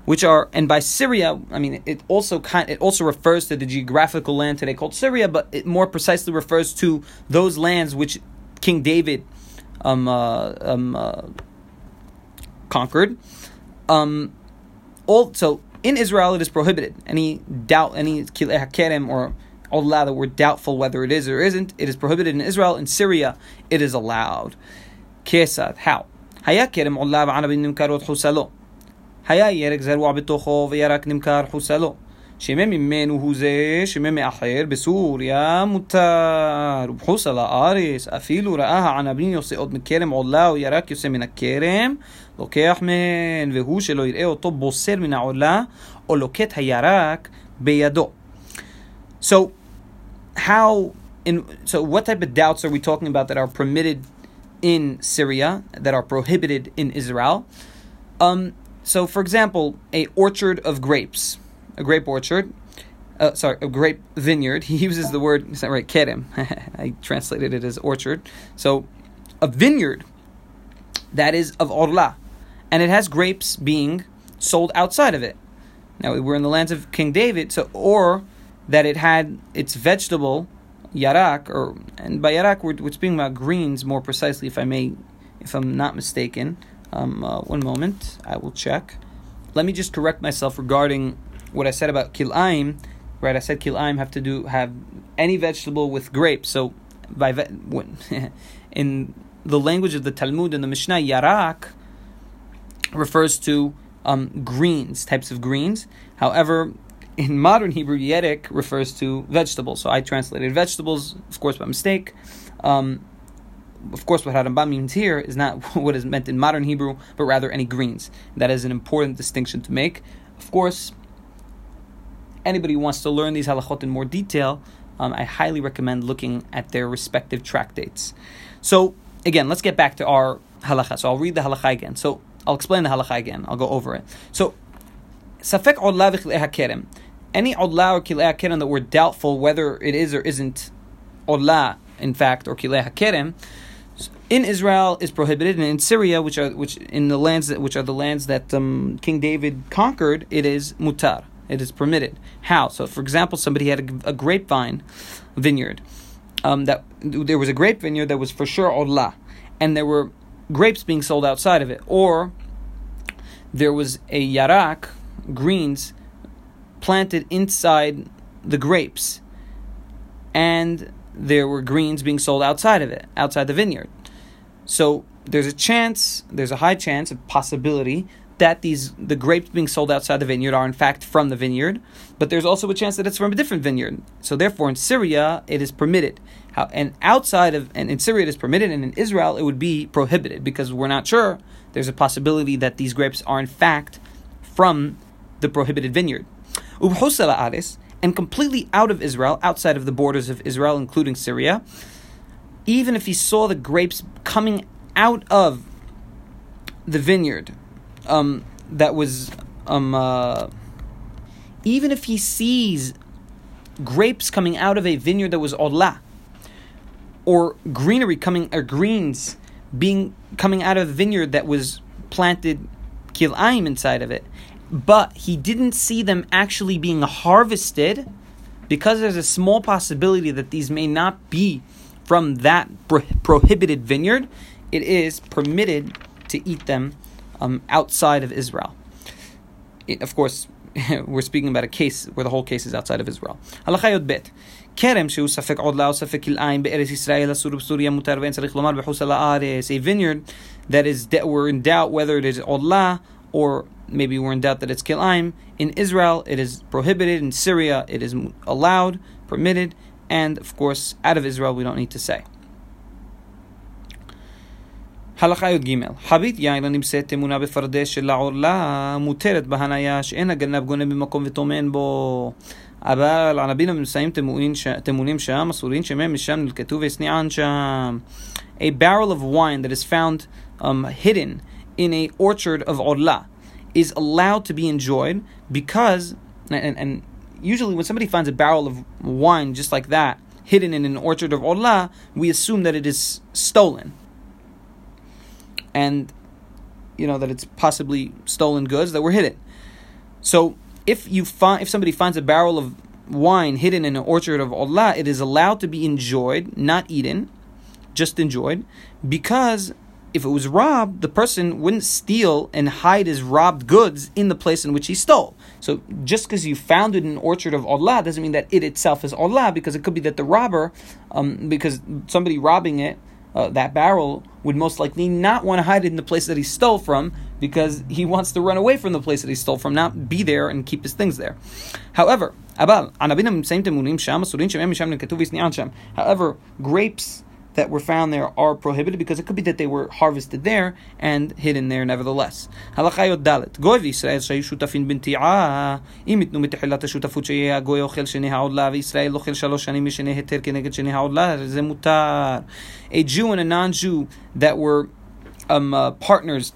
[0.04, 3.66] which are and by Syria, I mean it also kind it also refers to the
[3.66, 8.20] geographical land today called Syria, but it more precisely refers to those lands which
[8.61, 9.24] King David
[9.82, 11.22] um, uh, um, uh,
[12.68, 13.18] conquered.
[13.88, 14.32] Um,
[15.06, 19.35] also in Israel it is prohibited any doubt any kileh kerem or
[19.71, 22.75] Allah that we're doubtful whether it is or isn't, it is prohibited in Israel.
[22.75, 23.36] In Syria,
[23.69, 24.55] it is allowed.
[25.25, 26.03] Kesad, how?
[26.45, 28.49] היה כרם עולה וענבים נמכרות חוסלו.
[29.27, 31.95] היה ירק זרוע בתוכו וירק נמכר חוסלו.
[32.39, 36.86] שמא ממנו הוא זה, שמא מאחר, בסוריה מותר.
[36.89, 41.95] ובחוס על הארץ, אפילו ראה הענבים יוצאות מכרם עולה או ירק יוצא מן הכרם,
[42.39, 45.62] לוקח מהן, והוא שלא יראה אותו בוסר מן העולה,
[46.10, 47.29] או לוקט הירק
[47.60, 48.10] בידו.
[49.21, 49.36] So,
[50.36, 54.04] how in so what type of doubts are we talking about that are permitted
[54.60, 57.46] in Syria that are prohibited in Israel?
[58.20, 61.38] Um, so, for example, a orchard of grapes,
[61.76, 62.52] a grape orchard.
[63.20, 64.64] Uh, sorry, a grape vineyard.
[64.72, 65.86] He uses the word, is that right?
[65.86, 66.24] Kerem.
[66.78, 68.22] I translated it as orchard.
[68.56, 68.86] So,
[69.40, 70.04] a vineyard
[71.12, 72.16] that is of Orla,
[72.70, 74.04] and it has grapes being
[74.38, 75.36] sold outside of it.
[76.00, 78.24] Now, we're in the lands of King David, so or
[78.68, 80.48] that it had its vegetable
[80.94, 84.92] yarak, or and by yarak we're, we're speaking about greens more precisely, if I may,
[85.40, 86.57] if I'm not mistaken.
[86.92, 88.96] Um, uh, one moment, I will check.
[89.55, 91.16] Let me just correct myself regarding
[91.53, 92.79] what I said about kilaim.
[93.20, 94.72] Right, I said kilaim have to do have
[95.16, 96.48] any vegetable with grapes.
[96.48, 96.75] So
[97.09, 97.46] by ve-
[98.72, 101.68] in the language of the Talmud and the Mishnah, yarak
[102.92, 105.87] refers to um, greens, types of greens.
[106.16, 106.72] However,
[107.16, 109.81] in modern Hebrew, yerek refers to vegetables.
[109.81, 112.14] So I translated vegetables, of course, by mistake.
[112.61, 113.05] Um,
[113.92, 117.25] of course, what Harambam means here is not what is meant in modern Hebrew, but
[117.25, 118.11] rather any greens.
[118.37, 120.03] That is an important distinction to make.
[120.38, 120.92] Of course,
[122.44, 124.62] anybody who wants to learn these halachot in more detail,
[124.98, 128.14] um, I highly recommend looking at their respective tractates.
[128.61, 128.94] So,
[129.27, 130.98] again, let's get back to our halacha.
[130.98, 131.96] So I'll read the halacha again.
[131.96, 133.44] So I'll explain the halacha again.
[133.48, 134.05] I'll go over it.
[134.31, 134.55] So
[135.40, 136.87] Safek odla v'chilei
[137.34, 140.70] Any odla or kilei hakerem that we're doubtful whether it is or isn't
[141.26, 143.34] odla, in fact, or kilei hakerem,
[144.30, 147.76] in Israel is prohibited, and in Syria, which are which in the lands that which
[147.76, 151.24] are the lands that um, King David conquered, it is mutar.
[151.48, 152.18] It is permitted.
[152.42, 152.68] How?
[152.68, 154.82] So, for example, somebody had a, a grapevine
[155.36, 155.82] vineyard.
[156.44, 159.14] Um, that there was a grape vineyard that was for sure odla,
[159.60, 160.10] and there were
[160.50, 162.32] grapes being sold outside of it, or
[163.52, 164.88] there was a yarak
[165.34, 165.92] greens
[166.82, 168.10] planted inside
[168.44, 169.22] the grapes,
[170.34, 173.88] and there were greens being sold outside of it, outside the vineyard.
[174.66, 178.06] So there's a chance, there's a high chance, a possibility
[178.38, 181.80] that these the grapes being sold outside the vineyard are in fact from the vineyard,
[182.18, 184.02] but there's also a chance that it's from a different vineyard.
[184.20, 186.18] So therefore, in Syria, it is permitted.
[186.52, 189.60] How, and outside of and in Syria it is permitted, and in Israel it would
[189.60, 191.38] be prohibited because we're not sure.
[191.72, 194.00] There's a possibility that these grapes are in fact
[194.42, 194.98] from
[195.40, 196.26] the prohibited vineyard.
[198.02, 201.62] And completely out of Israel, outside of the borders of Israel, including Syria,
[202.66, 204.66] even if he saw the grapes coming
[204.96, 205.64] out of
[206.86, 207.52] the vineyard
[208.06, 209.30] um, that was,
[209.66, 210.48] um, uh,
[211.64, 212.94] even if he sees
[213.84, 216.00] grapes coming out of a vineyard that was Orla,
[217.24, 219.36] or greenery coming, or greens
[219.76, 222.68] being coming out of a vineyard that was planted
[223.14, 224.24] kilaim inside of it,
[224.72, 228.11] but he didn't see them actually being harvested
[228.68, 231.62] because there's a small possibility that these may not be
[232.04, 234.26] from that pro- prohibited vineyard,
[234.72, 235.96] it is permitted
[236.28, 236.94] to eat them
[237.40, 238.74] um, outside of Israel.
[239.87, 240.48] It, of course,
[241.06, 243.38] we're speaking about a case where the whole case is outside of Israel.
[243.66, 243.70] A
[249.78, 250.24] vineyard
[250.70, 254.60] that is that we're in doubt whether it is orla or maybe we're in doubt
[254.62, 255.33] that it's kilaim.
[255.57, 257.21] In Israel, it is prohibited.
[257.21, 259.75] In Syria, it is allowed, permitted,
[260.10, 262.23] and of course, out of Israel, we don't need to say.
[265.19, 271.23] הלכה י"ג חבית יין הנמצאת טמונה בפרדס של העורלה מותרת בהניה שאין הגנב גונב במקום
[271.25, 272.33] וטומן בו
[272.81, 274.12] אבל ענבים הנמצאים
[274.83, 277.97] טמונים שם אסורים שמהם משם נלקטו והסניען שם
[278.60, 280.27] A barrel of wine that is found
[280.62, 281.41] um, hidden
[281.76, 283.28] in a orchard of orla
[283.74, 286.14] is allowed to be enjoyed because
[286.50, 287.02] and, and
[287.40, 291.32] usually when somebody finds a barrel of wine just like that hidden in an orchard
[291.32, 293.92] of orla we assume that it is stolen
[295.74, 296.12] and
[296.96, 299.38] you know that it's possibly stolen goods that were hidden.
[300.20, 300.56] So
[300.87, 302.74] if you find if somebody finds a barrel of
[303.11, 307.28] wine hidden in an orchard of Orla, it is allowed to be enjoyed, not eaten,
[307.94, 308.64] just enjoyed,
[309.06, 309.74] because
[310.14, 314.35] if it was robbed, the person wouldn't steal and hide his robbed goods in the
[314.35, 315.35] place in which he stole.
[315.61, 318.62] So just because you found it in an orchard of Orla doesn't mean that it
[318.62, 320.72] itself is Orla, because it could be that the robber,
[321.11, 322.98] um, because somebody robbing it
[323.35, 326.37] uh, that barrel would most likely not want to hide it in the place that
[326.37, 329.57] he stole from because he wants to run away from the place that he stole
[329.57, 331.37] from, not be there and keep his things there.
[331.94, 332.35] However,
[335.96, 337.25] however, grapes
[337.57, 340.67] that were found there are prohibited because it could be that they were harvested there
[340.99, 342.47] and hidden there nevertheless.
[342.75, 343.27] הלכה י"ד
[343.60, 349.15] גוי וישראל שהיו שותפים בנטיעה אם ייתנו מתחילת השותפות שיהיה הגוי אוכל שני העולה וישראל
[349.15, 352.38] אוכל שלוש שנים משני היתר כנגד שני העולה זה מותר.
[352.91, 354.07] A Jew and a non-Jew
[354.39, 354.88] that were
[355.49, 356.53] um, uh, partners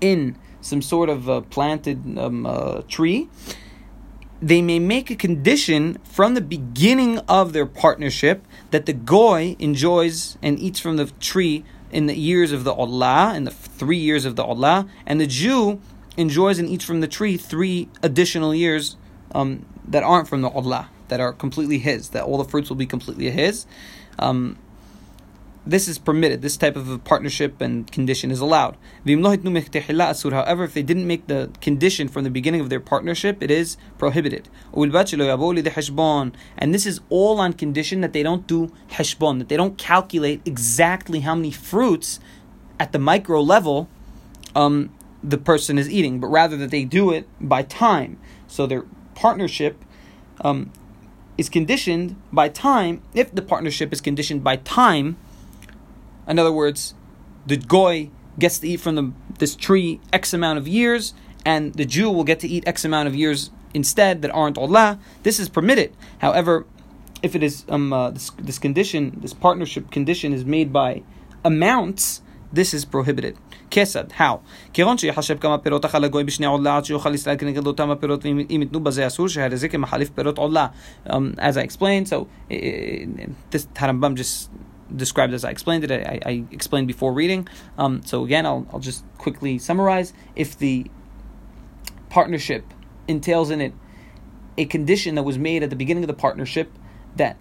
[0.00, 3.28] in some sort of uh, planted um, uh, tree
[4.44, 10.37] they may make a condition from the beginning of their partnership that the goy enjoys
[10.41, 14.25] and eats from the tree in the years of the Orla, in the three years
[14.25, 15.81] of the Orla, and the Jew
[16.17, 18.97] enjoys and eats from the tree three additional years
[19.33, 22.77] um, that aren't from the Orla, that are completely his, that all the fruits will
[22.77, 23.65] be completely his.
[24.19, 24.57] Um,
[25.69, 26.41] this is permitted.
[26.41, 28.77] This type of a partnership and condition is allowed.
[29.05, 33.77] However, if they didn't make the condition from the beginning of their partnership, it is
[33.97, 34.49] prohibited.
[34.73, 40.41] And this is all on condition that they don't do heshbon, that they don't calculate
[40.45, 42.19] exactly how many fruits
[42.79, 43.89] at the micro level
[44.55, 44.91] um,
[45.23, 48.17] the person is eating, but rather that they do it by time.
[48.47, 49.83] So their partnership
[50.41, 50.71] um,
[51.37, 53.01] is conditioned by time.
[53.13, 55.17] If the partnership is conditioned by time,
[56.29, 56.93] in other words,
[57.45, 61.13] the goy gets to eat from the, this tree X amount of years,
[61.45, 64.99] and the Jew will get to eat X amount of years instead that aren't Orla.
[65.23, 65.95] This is permitted.
[66.19, 66.65] However,
[67.21, 71.03] if it is um, uh, this, this condition, this partnership condition is made by
[71.43, 73.37] amounts, this is prohibited.
[73.69, 74.11] כיצד?
[74.13, 74.41] How?
[81.05, 84.49] Um, as I explained, so this Harambam just
[84.95, 85.91] described as I explained it.
[85.91, 87.47] I, I explained before reading.
[87.77, 90.13] Um, so again, I'll, I'll just quickly summarize.
[90.35, 90.89] If the
[92.09, 92.65] partnership
[93.07, 93.73] entails in it
[94.57, 96.71] a condition that was made at the beginning of the partnership
[97.15, 97.37] that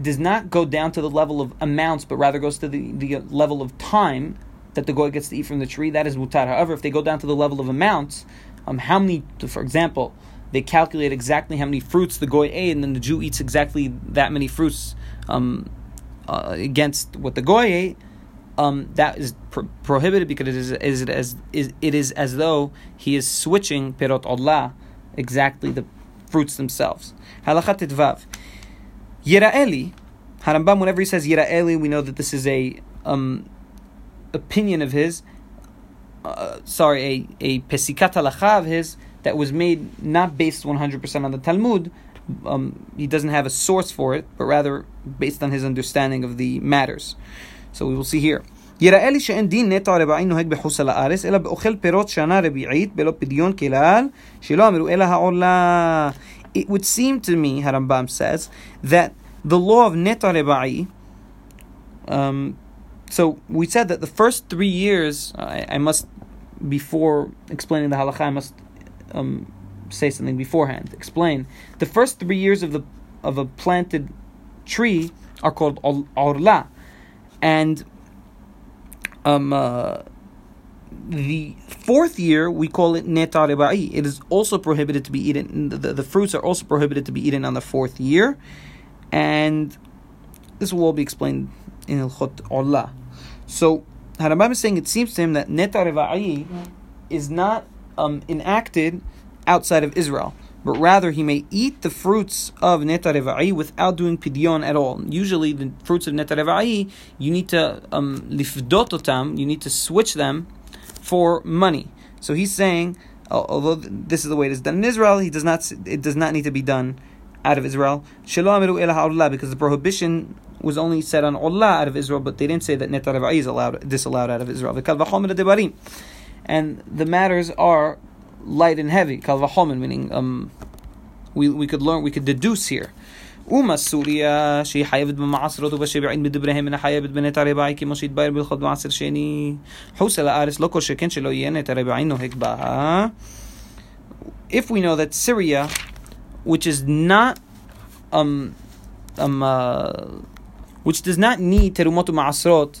[0.00, 3.18] does not go down to the level of amounts, but rather goes to the, the
[3.28, 4.36] level of time
[4.74, 6.48] that the goy gets to eat from the tree, that is mutar.
[6.48, 8.26] However, if they go down to the level of amounts,
[8.66, 10.12] um, how many, for example,
[10.50, 13.88] they calculate exactly how many fruits the goy ate, and then the Jew eats exactly
[14.08, 14.96] that many fruits
[15.28, 15.68] um,
[16.28, 17.98] uh, against what the goy ate,
[18.56, 22.36] um, that is pro- prohibited because it is, is, it as is, it is as
[22.36, 24.74] though he is switching perot Orla,
[25.16, 25.84] exactly the
[26.30, 27.14] fruits themselves.
[27.46, 28.26] Halachat vav.
[29.24, 29.92] Yiraeli,
[30.42, 33.48] Harambam, whenever he says Yiraeli, we know that this is a um,
[34.32, 35.22] opinion of his,
[36.24, 41.30] uh, sorry, a, a pesikat halacha of his that was made not based 100% on
[41.30, 41.90] the Talmud,
[42.45, 44.85] um, he doesn't have a source for it, but rather
[45.17, 47.15] based on his understanding of the matters.
[47.71, 48.43] So we will see here.
[48.81, 52.95] יראה לי שאין דין נטע רבעי נוהג בחוץ על הארץ, אלא באוכל פירות שנה רביעית,
[52.95, 54.05] בלא פדיון כלל,
[54.41, 56.09] שלא אמרו אלא העולה.
[56.55, 58.49] It would seem to me, Harambam says,
[58.83, 59.13] that
[59.43, 60.87] the law of neta reba'i,
[62.07, 62.57] um,
[63.11, 66.07] so we said that the first three years, I, I must,
[66.67, 68.53] before explaining the halacha, I must
[69.11, 69.51] um,
[69.94, 70.92] say something beforehand.
[70.92, 71.46] Explain.
[71.78, 72.82] The first three years of the
[73.22, 74.12] of a planted
[74.66, 75.10] tree
[75.42, 75.80] are called
[76.16, 76.68] orla,
[77.40, 77.84] and
[79.24, 79.98] um, uh,
[81.08, 83.90] the fourth year, we call it neta reba'i.
[83.92, 85.68] It is also prohibited to be eaten.
[85.70, 88.38] The, the, fruits are also prohibited to be eaten on the fourth year,
[89.12, 89.76] and
[90.58, 91.50] this will all be explained
[91.88, 92.92] in Ilchot Orla.
[93.46, 93.84] So
[94.18, 96.46] Harambam is saying it seems to him that neta reba'i
[97.10, 97.66] is not
[97.98, 99.02] um, enacted
[99.46, 104.16] outside of Israel but rather he may eat the fruits of neta reva'i without doing
[104.16, 105.02] pidyon at all.
[105.04, 110.14] Usually, the fruits of neta reva'i, you need to um, lifdot you need to switch
[110.14, 110.46] them
[111.00, 111.88] for money.
[112.20, 112.96] So he's saying,
[113.30, 115.70] although this is the way it is done in Israel, he does not.
[115.84, 116.98] It does not need to be done
[117.44, 118.02] out of Israel.
[118.22, 122.74] Because the prohibition was only said on Orla out of Israel, but they didn't say
[122.76, 124.74] that neta reva'i is allowed disallowed out of Israel.
[126.46, 127.98] And the matters are
[128.44, 130.50] light and heavy, kal vachomer, meaning um,
[131.34, 132.92] we, we could learn, we could deduce here.
[133.50, 138.32] Uma Surya, she hived Mamasro to Vashiva in Midibrahim and Hayabit Benetarebaiki Moshid sheni.
[138.32, 139.58] Bilhod Master Sheni.
[139.98, 143.12] Hosela Aris Loko Shekenshelo Yenetarebaino hekba.
[144.48, 145.68] If we know that Syria,
[146.44, 147.38] which is not,
[148.12, 148.54] um,
[149.18, 149.92] um, uh,
[150.84, 152.80] which does not need Terumotu Masrot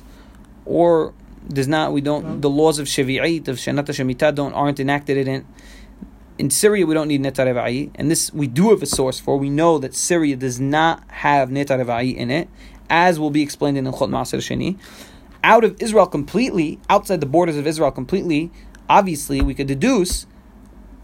[0.64, 1.12] or
[1.48, 5.28] does not we don't the laws of Shavi'it of Shanata Shemitah don't aren't enacted in
[5.28, 5.46] it.
[6.36, 9.38] In Syria, we don't need Netar and this we do have a source for.
[9.38, 12.48] We know that Syria does not have Netar in it,
[12.90, 14.76] as will be explained in the Chot Ma'aser Sheni.
[15.44, 18.50] Out of Israel completely, outside the borders of Israel completely,
[18.88, 20.26] obviously we could deduce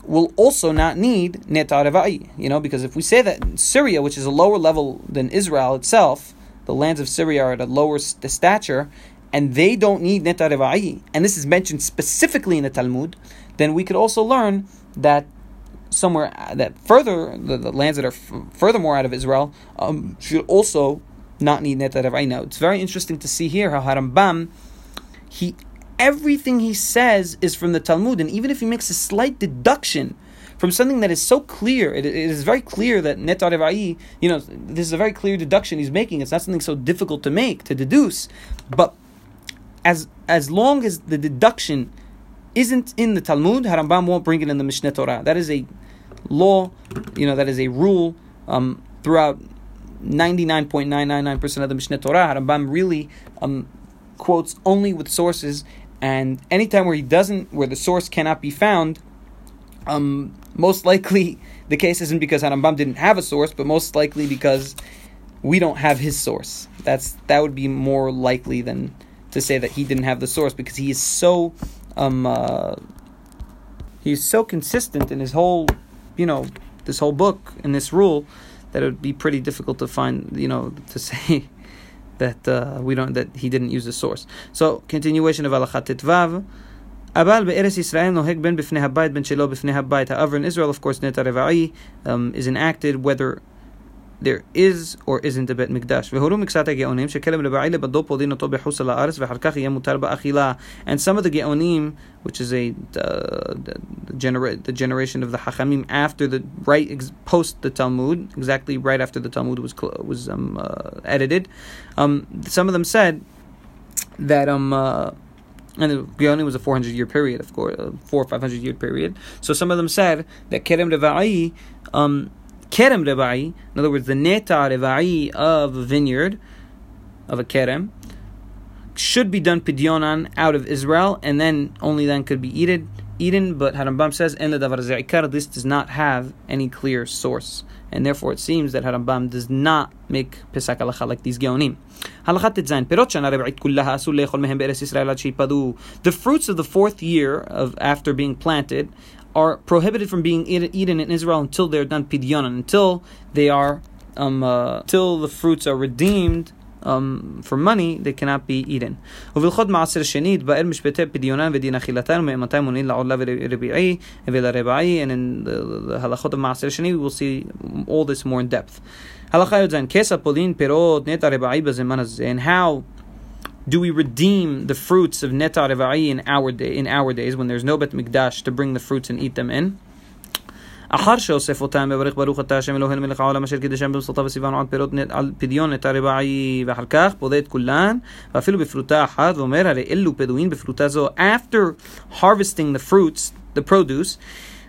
[0.02, 4.24] will also not need Netar You know, because if we say that Syria, which is
[4.24, 8.90] a lower level than Israel itself, the lands of Syria are at a lower stature,
[9.32, 13.16] and they don't need neta reva'i, and this is mentioned specifically in the Talmud,
[13.56, 14.66] then we could also learn
[14.96, 15.26] that
[15.90, 20.44] somewhere that further the, the lands that are f- furthermore out of Israel um, should
[20.46, 21.02] also
[21.40, 22.26] not need neta reva'i.
[22.26, 24.48] Now it's very interesting to see here how Harambam
[25.28, 25.54] he
[25.98, 30.16] everything he says is from the Talmud, and even if he makes a slight deduction
[30.56, 34.86] from something that is so clear, it, is very clear that net you know, this
[34.86, 36.20] is a very clear deduction he's making.
[36.20, 38.28] It's not something so difficult to make, to deduce.
[38.68, 38.94] But
[39.84, 41.92] as as long as the deduction
[42.54, 45.22] isn't in the Talmud, Harambam won't bring it in the Mishneh Torah.
[45.24, 45.64] That is a
[46.28, 46.70] law,
[47.16, 48.14] you know, that is a rule
[48.48, 49.40] um, throughout
[50.04, 52.34] 99.999% of the Mishneh Torah.
[52.34, 53.08] Harambam really
[53.40, 53.68] um,
[54.18, 55.64] quotes only with sources,
[56.00, 58.98] and anytime where he doesn't, where the source cannot be found,
[59.86, 61.38] um, most likely
[61.68, 64.74] the case isn't because Harambam didn't have a source, but most likely because
[65.42, 66.68] we don't have his source.
[66.82, 68.94] That's that would be more likely than
[69.31, 71.53] to say that he didn't have the source because he is so
[71.97, 72.75] um uh,
[74.03, 75.67] he's so consistent in his whole
[76.17, 76.45] you know
[76.85, 78.25] this whole book and this rule
[78.71, 81.45] that it would be pretty difficult to find you know to say
[82.17, 84.25] that uh, we don't that he didn't use the source.
[84.53, 86.43] So continuation of Alachat Vav.
[87.15, 90.11] אבל בארץ ישראל נוהג בין בפני הבית בין שלא בפני הבית.
[90.11, 91.71] However, in Israel, of course, נטע רבעי
[92.05, 93.39] um, is enacted whether
[94.21, 96.13] there is or isn't a בית מקדש.
[96.13, 99.97] והורו מקצת הגאונים שכלב לבעי לבדו פולין אותו בחוץ על הארץ ואחר כך יהיה מותר
[99.97, 100.53] באכילה.
[100.87, 101.91] And some of the גאונים,
[102.23, 103.73] which is a uh, the,
[104.17, 109.01] genera- the generation of the Hachamim after the right ex- post the Talmud, exactly right
[109.01, 111.47] after the Talmud was was um, uh, edited.
[111.97, 113.21] Um, some of them said
[114.19, 114.73] that um.
[114.73, 115.11] Uh,
[115.77, 118.73] and the Geonim was a 400 year period, of course, a four or 500 year
[118.73, 119.17] period.
[119.41, 121.51] So some of them said that Kerem Reva'i
[121.93, 122.31] um,
[122.70, 126.38] kerem reva'i, in other words, the neta reva'i of a vineyard,
[127.28, 127.90] of a kerem,
[128.94, 132.88] should be done pidyonan out of Israel, and then only then could be eaten.
[133.18, 138.32] Eaten, but Harambam says, "En davar This does not have any clear source, and therefore
[138.32, 141.76] it seems that Harambam does not make psak halacha like these geonim.
[146.02, 148.88] The fruits of the fourth year of after being planted
[149.35, 153.03] are prohibited from being eaten in Israel until they're done pidyonan, until
[153.33, 153.81] they are,
[154.15, 156.53] um, uh, till the fruits are redeemed
[156.85, 158.95] um, for money, they cannot be eaten.
[159.35, 165.47] ובלכות מעשר שני התבאר משפטי פדיונן ודין אכילתן ומאמתי מונין לעולה ורביעי ולרבעי and in
[165.47, 167.47] the, the halachot of מעשר שני we will see
[167.87, 168.79] all this more in depth.
[169.31, 172.81] הלכה י"ז כסה פולין פירות נטע רבעי בזמן הזה and how
[173.69, 177.47] do we redeem the fruits of Neta Reva'i in our day in our days when
[177.47, 179.77] there's no Bet Mikdash to bring the fruits and eat them in?
[180.89, 184.65] אחר שאוסף אותם בברך ברוך אתה השם אלוהינו מלך העולם אשר קידשם במסלותיו וסיוונו על
[184.69, 187.97] פירות על פדיון את הרבעי ואחר כך פודה את כולן
[188.35, 191.73] ואפילו בפרוטה אחת ואומר הרי אלו פדוין בפרוטה זו after
[192.21, 194.17] harvesting the fruits the produce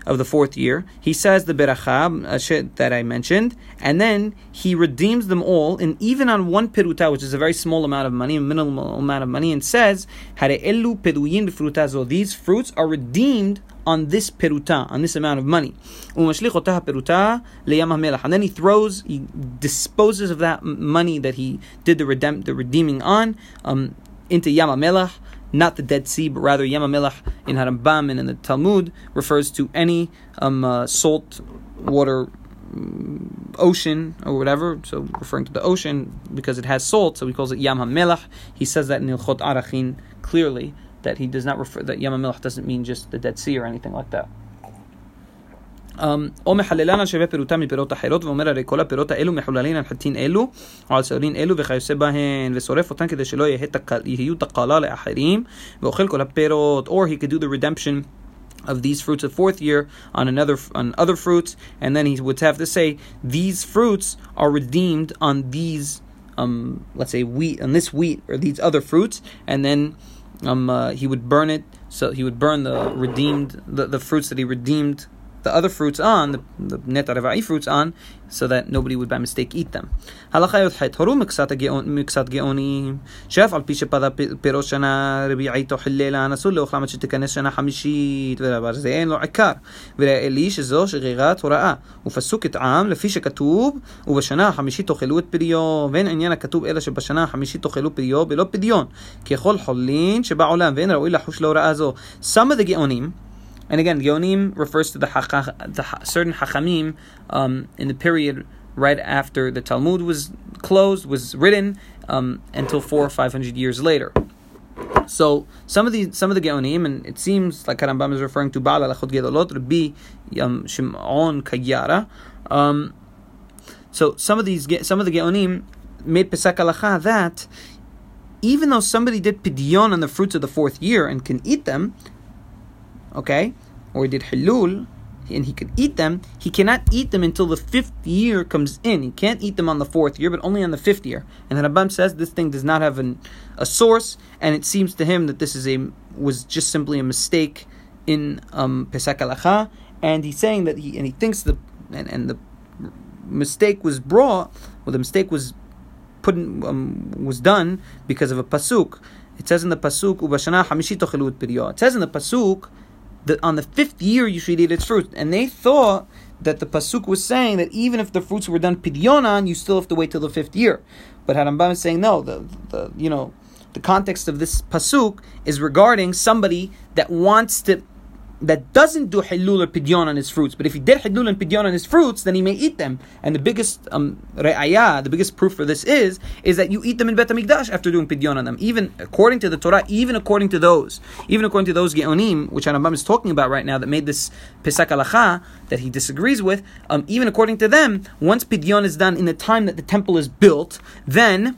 [0.06, 5.28] of the fourth year, he says the beracha that I mentioned, and then he redeems
[5.28, 8.36] them all, and even on one peruta, which is a very small amount of money,
[8.36, 10.08] a minimal amount of money, and says,
[10.40, 15.76] These fruits are redeemed on this peruta, on this amount of money.
[16.16, 16.34] And
[18.34, 19.28] then he throws, he
[19.60, 23.96] disposes of that money that he did the, redem- the redeeming on um,
[24.30, 24.70] into Yam
[25.54, 29.70] not the Dead Sea, but rather Yam in Harambam and in the Talmud refers to
[29.74, 31.42] any um, uh, salt
[31.78, 32.28] water
[32.74, 37.34] mm, ocean or whatever, so referring to the ocean because it has salt, so he
[37.34, 38.24] calls it Yam HaMelach.
[38.54, 42.42] He says that in Ilchot Arachin clearly that he does not refer that Yam HaMelach
[42.42, 44.30] doesn't mean just the Dead Sea or anything like that.
[46.47, 50.17] או מחללן על שווה פירותם מפירות אחרות, ואומר הרי כל הפירות האלו מחוללים על חטין
[50.17, 50.51] אלו,
[50.91, 53.45] או על שעורין אלו וכיוצא בהן, ושורף אותן כדי שלא
[54.05, 55.45] יהיו תקלה לאחרים,
[55.83, 58.05] ואוכל כל הפירות, or he could do the redemption
[58.67, 62.41] of these fruits of fourth year on another on other fruits, and then he would
[62.41, 66.03] have to say these fruits are redeemed on these
[66.37, 69.17] um, let's say wheat on this wheat or these other fruits,
[69.47, 69.81] and then
[70.51, 71.63] um, uh, he would burn it.
[71.89, 75.07] So he would burn the redeemed the, the fruits that he redeemed
[75.47, 77.87] the other fruits on, the, the netarevai fruits on,
[78.39, 79.87] so that nobody would by mistake eat them.
[80.33, 81.17] הלכה י"ח הורו
[81.87, 82.97] מקצת גאונים,
[83.29, 84.09] שאף על פי שפדה
[84.41, 89.21] פירות שנה רביעית או חיללה, אסור לאוכלם עד שתיכנס שנה חמישית, ודבר זה אין לו
[89.21, 89.53] עיקר.
[89.99, 91.75] וראה לי שזו שרירת הוראה,
[92.07, 97.23] ופסוק את עם לפי שכתוב, ובשנה החמישית תאכלו את פריו, ואין עניין הכתוב אלא שבשנה
[97.23, 98.87] החמישית תאכלו פריו בלא פדיון,
[99.31, 101.95] ככל חולין שבעולם, ואין ראוי לחוש להוראה זו.
[102.23, 103.11] Some of the גאונים
[103.72, 105.08] and again, Geonim refers to the,
[105.66, 106.96] the certain Hachamim
[107.30, 108.46] um, in the period
[108.76, 113.82] right after the Talmud was closed, was written, um, until four or five hundred years
[113.82, 114.12] later.
[115.08, 118.52] So some of the some of the Geonim, and it seems like Rambam is referring
[118.52, 122.08] to Baal Alachot Gedolot, Rabbi um, Shimon Kayara.
[122.50, 122.94] Um,
[123.92, 125.64] so some of these some of the Geonim
[126.04, 127.48] made Psak Halacha that
[128.42, 131.64] even though somebody did pidyon on the fruits of the fourth year and can eat
[131.66, 131.94] them,
[133.16, 133.54] okay,
[133.94, 134.88] or he did halul,
[135.30, 139.04] and he could eat them, he cannot eat them until the fifth year comes in.
[139.04, 141.26] He can't eat them on the fourth year, but only on the fifth year.
[141.50, 143.20] And the Rambam says this thing does not have an,
[143.58, 147.04] a source, and it seems to him that this is a was just simply a
[147.04, 147.66] mistake
[148.08, 149.70] in um, Psak Halacha,
[150.02, 151.58] and he's saying that he and he thinks the
[151.92, 152.38] and, and the
[153.26, 154.54] mistake was brought,
[154.86, 155.54] well, the mistake was
[156.22, 159.00] put in, um, was done because of a pasuk.
[159.38, 162.70] It says in the pasuk, "Ubashana hamishit It says in the pasuk
[163.26, 165.12] that on the fifth year you should eat its fruit.
[165.16, 166.08] And they thought
[166.40, 169.76] that the pasuk was saying that even if the fruits were done pidyonan, you still
[169.76, 170.82] have to wait till the fifth year.
[171.26, 172.22] But Harambam is saying no.
[172.22, 173.34] The, the you know
[173.74, 177.84] the context of this pasuk is regarding somebody that wants to
[178.42, 180.56] that doesn't do hilul or pidyon on his fruits.
[180.56, 183.00] But if he did hilul and pidyon on his fruits, then he may eat them.
[183.22, 187.10] And the biggest um, the biggest proof for this is, is that you eat them
[187.10, 188.58] in Bet HaMikdash after doing pidyon on them.
[188.60, 192.66] Even according to the Torah, even according to those, even according to those geonim, which
[192.66, 194.32] Harambam is talking about right now, that made this
[194.64, 199.16] Psak Halacha, that he disagrees with, um, even according to them, once pidyon is done
[199.16, 201.58] in the time that the temple is built, then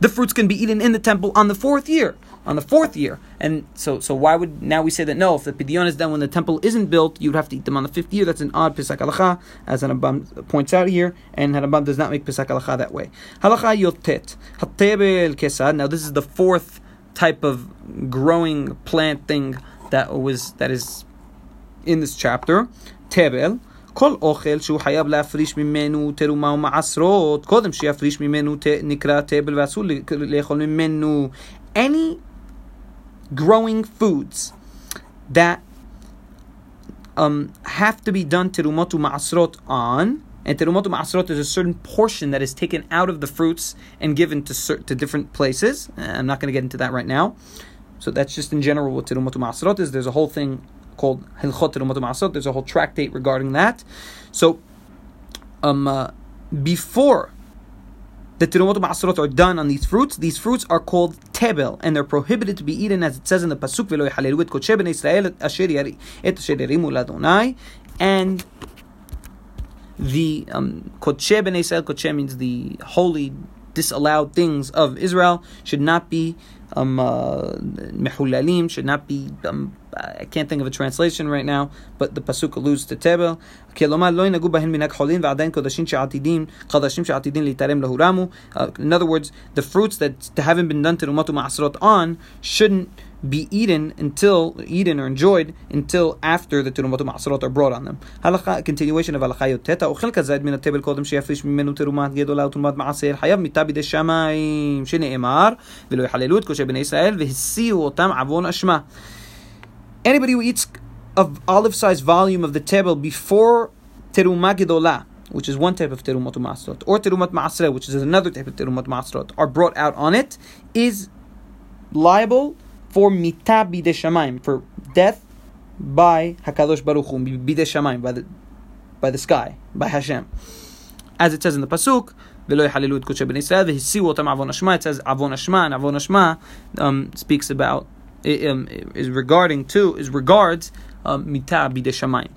[0.00, 2.16] the fruits can be eaten in the temple on the fourth year
[2.46, 3.18] on the fourth year.
[3.40, 5.34] And so, so why would now we say that no?
[5.34, 7.76] If the pidyon is done when the temple isn't built, you'd have to eat them
[7.76, 8.24] on the fifth year.
[8.24, 12.24] That's an odd psak halacha, as Harambam points out here, and Harambam does not make
[12.24, 13.10] psak halacha that way.
[13.40, 15.76] Halacha yotet hatebel kesad.
[15.76, 16.80] Now this is the fourth
[17.14, 19.56] type of growing plant thing
[19.90, 21.04] that was that is
[21.86, 22.68] in this chapter.
[23.10, 23.58] Tebel.
[23.94, 30.66] כל אוכל שהוא חייב להפריש ממנו תרומה ומעשרות, קודם שיפריש ממנו נקרא תבל ואסור לאכול
[30.66, 31.28] ממנו.
[31.76, 32.18] Any
[33.34, 34.52] growing foods
[35.30, 35.62] that
[37.16, 40.22] um, have to be done terumatu ma'asrot on.
[40.44, 44.14] And terumatu ma'asrot is a certain portion that is taken out of the fruits and
[44.16, 45.88] given to to different places.
[45.96, 47.36] Uh, I'm not going to get into that right now.
[47.98, 49.92] So that's just in general what terumatu ma'asrot is.
[49.92, 50.66] There's a whole thing
[50.96, 52.32] called hilchot terumatu ma'asrot.
[52.32, 53.84] There's a whole tractate regarding that.
[54.32, 54.60] So
[55.62, 56.10] um, uh,
[56.62, 57.30] before
[58.38, 60.16] the tirumot ma'asrot are done on these fruits.
[60.16, 63.48] These fruits are called tebel, and they're prohibited to be eaten, as it says in
[63.48, 67.56] the pasuk v'lo yachalelu et kodshe bnei Israel et asher ladonai,
[68.00, 68.44] and
[69.98, 73.32] the um, bnei Israel, kodshe means the holy,
[73.74, 76.36] disallowed things of Israel should not be
[76.74, 77.52] um, uh,
[78.68, 82.56] should not be um, I can't think of a translation right now, but the pasuk
[82.56, 83.40] alludes to tebel.
[88.56, 92.88] Uh, in other words, the fruits that haven't been done to Umatu Ma'asrot on shouldn't
[93.28, 97.98] be eaten until eaten or enjoyed until after the terumot ma'asrot are brought on them.
[98.22, 102.76] Halacha continuation of halacha yoteta ochel kazed min atebel kodem sheyafish mimenu terumat gedola terumat
[102.76, 105.58] maaser hayav mita bide shamayim sheneemar
[105.88, 108.84] velo yhalelu et koshe bnei Yisrael vehisiu otam avon ashma.
[110.04, 110.66] Anybody who eats
[111.16, 113.70] of olive-sized volume of the tebel before
[114.12, 118.30] terumah gedolah which is one type of terumat ma'asrot, or terumat ma'asrot, which is another
[118.30, 120.38] type of terumat ma'asrot, are brought out on it,
[120.74, 121.08] is
[121.92, 122.56] liable
[122.94, 124.62] for mita bide for
[124.94, 125.24] death
[125.80, 128.24] by Hakadosh Baruch Hu, bide by the
[129.00, 130.28] by the sky, by Hashem,
[131.18, 132.14] as it says in the pasuk.
[132.48, 134.76] V'lo yahalilu et kutshei b'nei Yisrael v'hisiu otam avon ashma.
[134.76, 136.38] It says avon ashma, and avon ashma
[136.78, 137.88] um, speaks about
[138.24, 140.70] um, is regarding to is regards
[141.04, 142.30] mitah um, bide shamayim.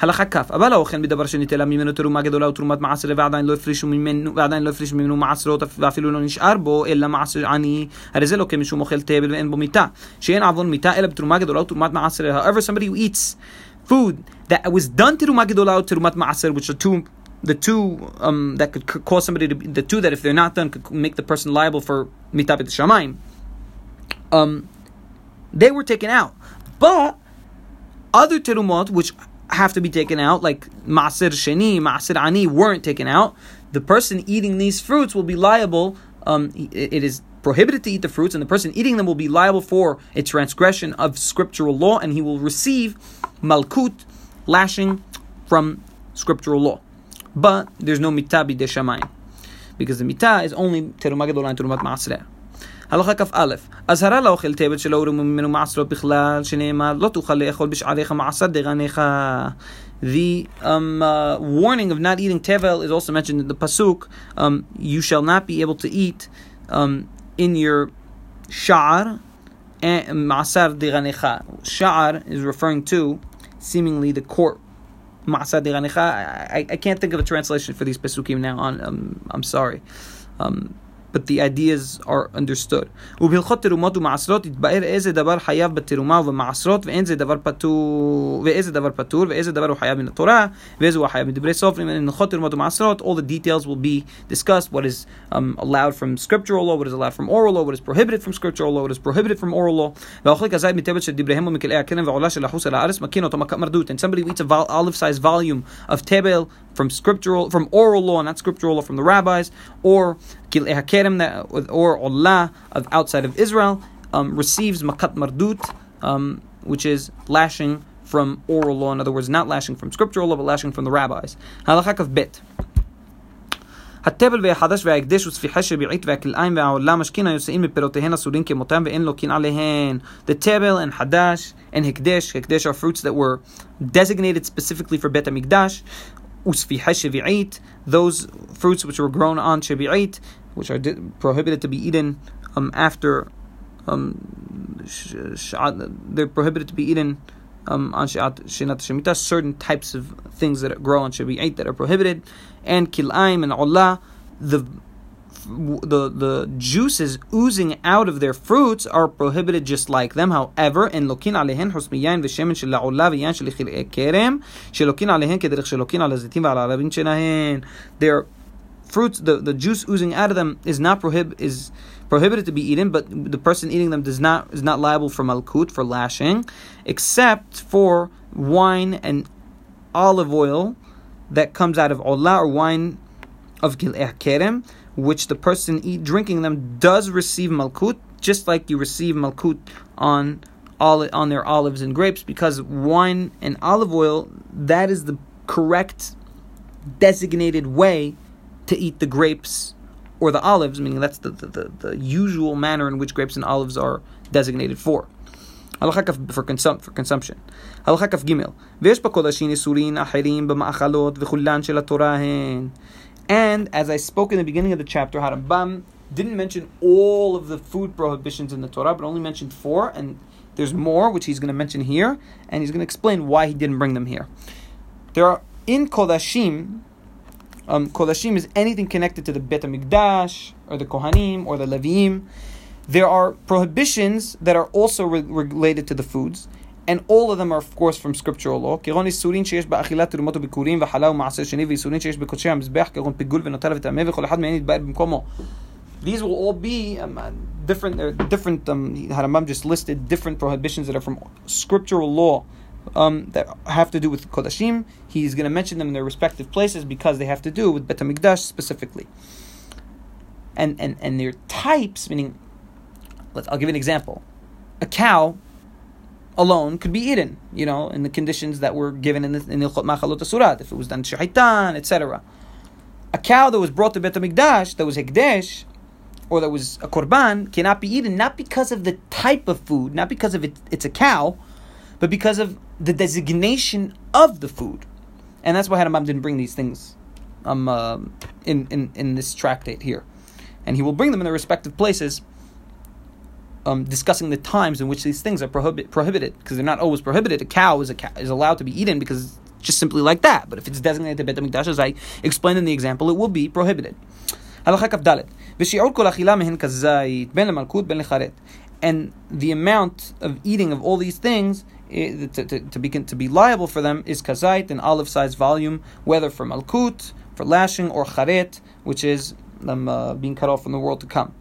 [0.00, 4.34] הלכה כ' אבל האוכל מדבר שניטלה ממנו תרומה גדולה ותרומת מעשר ועדיין לא הפרישו ממנו
[4.34, 8.46] ועדיין לא הפרישו ממנו מעשרות ואפילו לא נשאר בו אלא מעשר עני הרי זה לא
[8.48, 9.86] כמשום אוכל תבל ואין בו מיתה
[10.20, 13.36] שאין עוון מיתה אלא בתרומה גדולה ותרומת מעשר however somebody who eats
[13.90, 14.14] food
[14.48, 17.08] that was done תרומה גדולה או תרומת מעשר which are two
[17.46, 20.54] the two um, that could cause somebody to be, the two that if they're not
[20.54, 23.14] done could make the person liable for mitabit shamayim
[24.32, 24.68] um,
[25.54, 26.32] they were taken out
[26.78, 27.16] but
[28.12, 29.12] other terumot which
[29.51, 33.35] have to be taken out, like Masir Sheni, Masir Ani, weren't taken out,
[33.71, 35.97] the person eating these fruits will be liable.
[36.25, 39.27] Um, it is prohibited to eat the fruits, and the person eating them will be
[39.27, 42.95] liable for a transgression of scriptural law, and he will receive
[43.41, 44.05] malkut,
[44.45, 45.03] lashing
[45.47, 45.83] from
[46.13, 46.79] scriptural law.
[47.35, 49.09] But there's no mitabi de shamayim,
[49.77, 52.25] because the mitah is only terumah gedolah and terumat ma'asreh.
[52.90, 53.54] הלכה כ"א,
[53.88, 59.00] אזהרה לאוכל תבל שלא הורמו ממנו מעשרות בכלל, שנאמר לא תוכל לאכול בשעריך מעשר דגניך.
[60.02, 64.08] The um, uh, warning of not eating tevel is also mentioned in the pasuk.
[64.36, 66.28] Um, you shall not be able to eat
[66.68, 67.90] um, in your
[68.50, 69.20] sha'ar
[69.82, 71.44] and ma'asar diganecha.
[71.62, 73.18] Sha'ar is referring to
[73.58, 74.60] seemingly the court.
[75.26, 75.96] Ma'asar diganecha.
[75.96, 78.58] I, I can't think of a translation for these pesukim now.
[78.58, 79.80] On um, I'm sorry.
[80.38, 80.74] Um,
[81.13, 82.85] but the ideas are understood.
[83.21, 88.89] ובהלכות תרומות ומעשרות יתבאר איזה דבר חייב בתרומה ובמעשרות ואין זה דבר פטור, ואיזה דבר
[88.95, 90.47] פטור ואיזה דבר הוא חייב מן התורה
[90.81, 91.87] ואיזה הוא חייב מדברי סופרים.
[91.89, 92.53] In הלכות תרומות
[93.01, 96.93] all the details will be discussed, what is um, allowed from scriptural law, what is
[96.93, 99.75] allowed from oral law, what is prohibited from scriptural law, what is prohibited from oral
[99.75, 99.91] law.
[102.05, 103.91] ועולה של החוס על הארץ, אותו מרדות.
[103.91, 108.37] And somebody reads a a olive-sized volume of tebel from scriptural, from oral law, not
[108.37, 109.51] scriptural law from the rabbis,
[109.83, 110.17] or
[110.49, 113.81] Kilei eh, or orla of outside of Israel,
[114.13, 118.91] um, receives Makat Mardut, um, which is lashing from oral law.
[118.91, 121.37] In other words, not lashing from scriptural law, but lashing from the rabbis.
[121.65, 122.41] Halachak of Bet.
[124.43, 126.57] והחדש וההקדש וספיחה שביעית והכלאיים
[126.97, 129.99] משכין היוצאים מפירותיהן אסורים כמותם ואין עליהן.
[130.27, 133.41] The tebel and hadash and hekdesh, hekdesh are fruits that were
[133.91, 135.83] designated specifically for Bet HaMikdash
[136.45, 140.19] Usfiha shevi'it, those fruits which were grown on shevi'it,
[140.55, 142.19] which are di- prohibited to be eaten
[142.55, 143.27] um, after
[143.87, 145.15] um, sh-
[146.09, 147.21] they're prohibited to be eaten
[147.67, 152.23] um, on Shinat Shemitah, certain types of things that grow on Shemitah that are prohibited,
[152.65, 154.01] and Kilaim and orla,
[154.39, 154.65] the
[155.45, 160.31] the the juices oozing out of their fruits are prohibited just like them.
[160.31, 161.33] However, in lokin
[166.41, 167.63] v'al arabin shenahen.
[167.99, 168.25] Their
[168.85, 171.71] fruits, the, the juice oozing out of them is not prohib is
[172.09, 175.23] prohibited to be eaten, but the person eating them does not is not liable for
[175.23, 176.45] malkut for lashing,
[176.85, 179.29] except for wine and
[179.95, 180.75] olive oil
[181.29, 182.97] that comes out of olah or wine
[183.61, 184.63] of kerem
[185.00, 189.58] which the person eat, drinking them does receive malkut, just like you receive malkut
[189.98, 190.42] on
[190.80, 195.16] all on their olives and grapes, because wine and olive oil that is the
[195.46, 196.14] correct
[196.98, 198.14] designated way
[198.66, 199.74] to eat the grapes
[200.20, 203.44] or the olives, meaning that's the, the, the, the usual manner in which grapes and
[203.44, 205.06] olives are designated for.
[205.78, 207.36] for, consum- for consumption.
[207.86, 208.34] הלכה כ"ג
[208.82, 212.68] ויש בקודשים איסורים אחרים במאכלות וכולן של התורה הן
[213.29, 217.47] and as I spoke in the beginning of the chapter, Harambam didn't mention all of
[217.47, 220.19] the food prohibitions in the Torah, but only mentioned four, and
[220.55, 222.19] there's more which he's going to mention here,
[222.49, 224.27] and he's going to explain why he didn't bring them here.
[225.13, 226.81] There are in Kodashim.
[227.67, 232.23] Um, Kodashim is anything connected to the Bet Hamikdash or the Kohanim or the Levim.
[232.87, 236.47] There are prohibitions that are also re- related to the foods,
[236.90, 238.76] and all of them are of course from scriptural law.
[238.82, 243.42] כגון איסורים שיש באכילת תרומות וביקורים וחלה ומעשר שני ואיסורים שיש בקודשי המזבח כגון פיגול
[243.44, 245.24] ונוטל וטמא וכל אחד מהן יתבער במקומו.
[246.02, 247.18] These will all be um,
[247.64, 248.68] different, there are different.
[248.68, 252.44] Um, Harambam just listed different prohibitions that are from scriptural law
[252.94, 254.84] um, that have to do with Kodashim.
[255.08, 257.88] He's going to mention them in their respective places because they have to do with
[257.88, 259.06] Bet HaMikdash specifically.
[260.56, 262.38] And, and, and their types, meaning,
[263.34, 264.22] let's, I'll give you an example.
[264.80, 265.36] A cow
[266.37, 269.59] alone could be eaten, you know, in the conditions that were given in the in
[269.59, 272.21] Ilchot Machalot Asurat, if it was done Shahitan, etc.
[273.13, 275.65] A cow that was brought to Bet HaMikdash, that was Hekdesh,
[276.29, 279.93] or that was a Korban, cannot be eaten, not because of the type of food,
[279.93, 281.37] not because of it, it's a cow,
[281.99, 284.85] but because of the designation of the food.
[285.43, 286.95] And that's why Harambam didn't bring these things
[287.43, 287.97] um, uh,
[288.45, 290.05] in, in, in this tractate here.
[290.65, 292.21] And he will bring them in their respective places,
[293.65, 297.01] um, discussing the times in which these things are prohibit, prohibited, because they're not always
[297.01, 297.41] prohibited.
[297.41, 300.49] A cow is, a cow, is allowed to be eaten because just simply like that.
[300.49, 301.93] But if it's designated to Bet HaMikdash, as I
[302.23, 303.95] explained in the example, it will be prohibited.
[308.83, 313.27] And the amount of eating of all these things to, to, to, be, to be
[313.27, 318.05] liable for them is kazait, an olive sized volume, whether for malkut, for lashing, or
[318.05, 321.33] charet, which is them uh, being cut off from the world to come.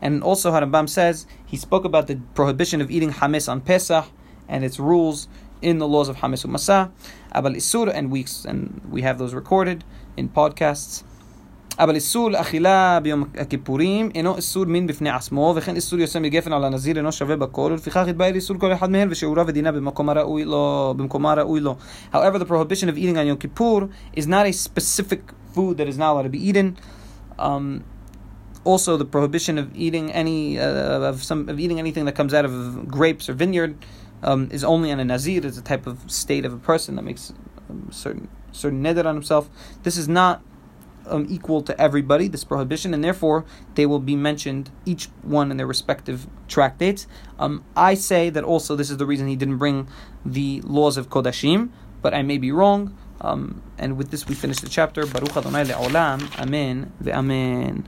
[0.00, 4.06] And also Harambam says he spoke about the prohibition of eating hamis on Pesach
[4.48, 5.28] and its rules
[5.60, 6.90] in the laws of hamis umasa,
[7.34, 9.84] abal isur, and we and we have those recorded
[10.16, 11.04] in podcasts.
[11.78, 16.64] אבל איסור אכילה ביום הכיפורים אינו איסור מין בפני עצמו, וכן איסור יוצא מגפן על
[16.64, 20.94] הנזיר אינו שווה בכל, ולפיכך יתבהר איסור כל אחד מהן ושיעורה ודינה במקומה ראוי לו,
[20.96, 21.76] במקומה ראוי לו.
[22.12, 25.20] However, the prohibition of eating on Yom Kippur is not a specific
[25.53, 26.77] food that is not allowed to be eaten.
[27.39, 27.83] Um,
[28.63, 32.45] also, the prohibition of eating any uh, of some of eating anything that comes out
[32.45, 33.77] of grapes or vineyard
[34.21, 35.45] um, is only on a nazir.
[35.45, 37.33] It's a type of state of a person that makes
[37.69, 39.49] um, certain certain neder on himself.
[39.83, 40.41] This is not
[41.07, 43.45] um, equal to everybody, this prohibition, and therefore
[43.75, 47.07] they will be mentioned, each one in their respective tractates.
[47.39, 49.87] Um, I say that also this is the reason he didn't bring
[50.25, 51.69] the laws of Kodashim,
[52.01, 52.97] but I may be wrong.
[53.23, 55.05] Um, and with this, we finish the chapter.
[55.05, 56.39] Baruch Adonai le'olam.
[56.39, 57.85] Amen ve'amen.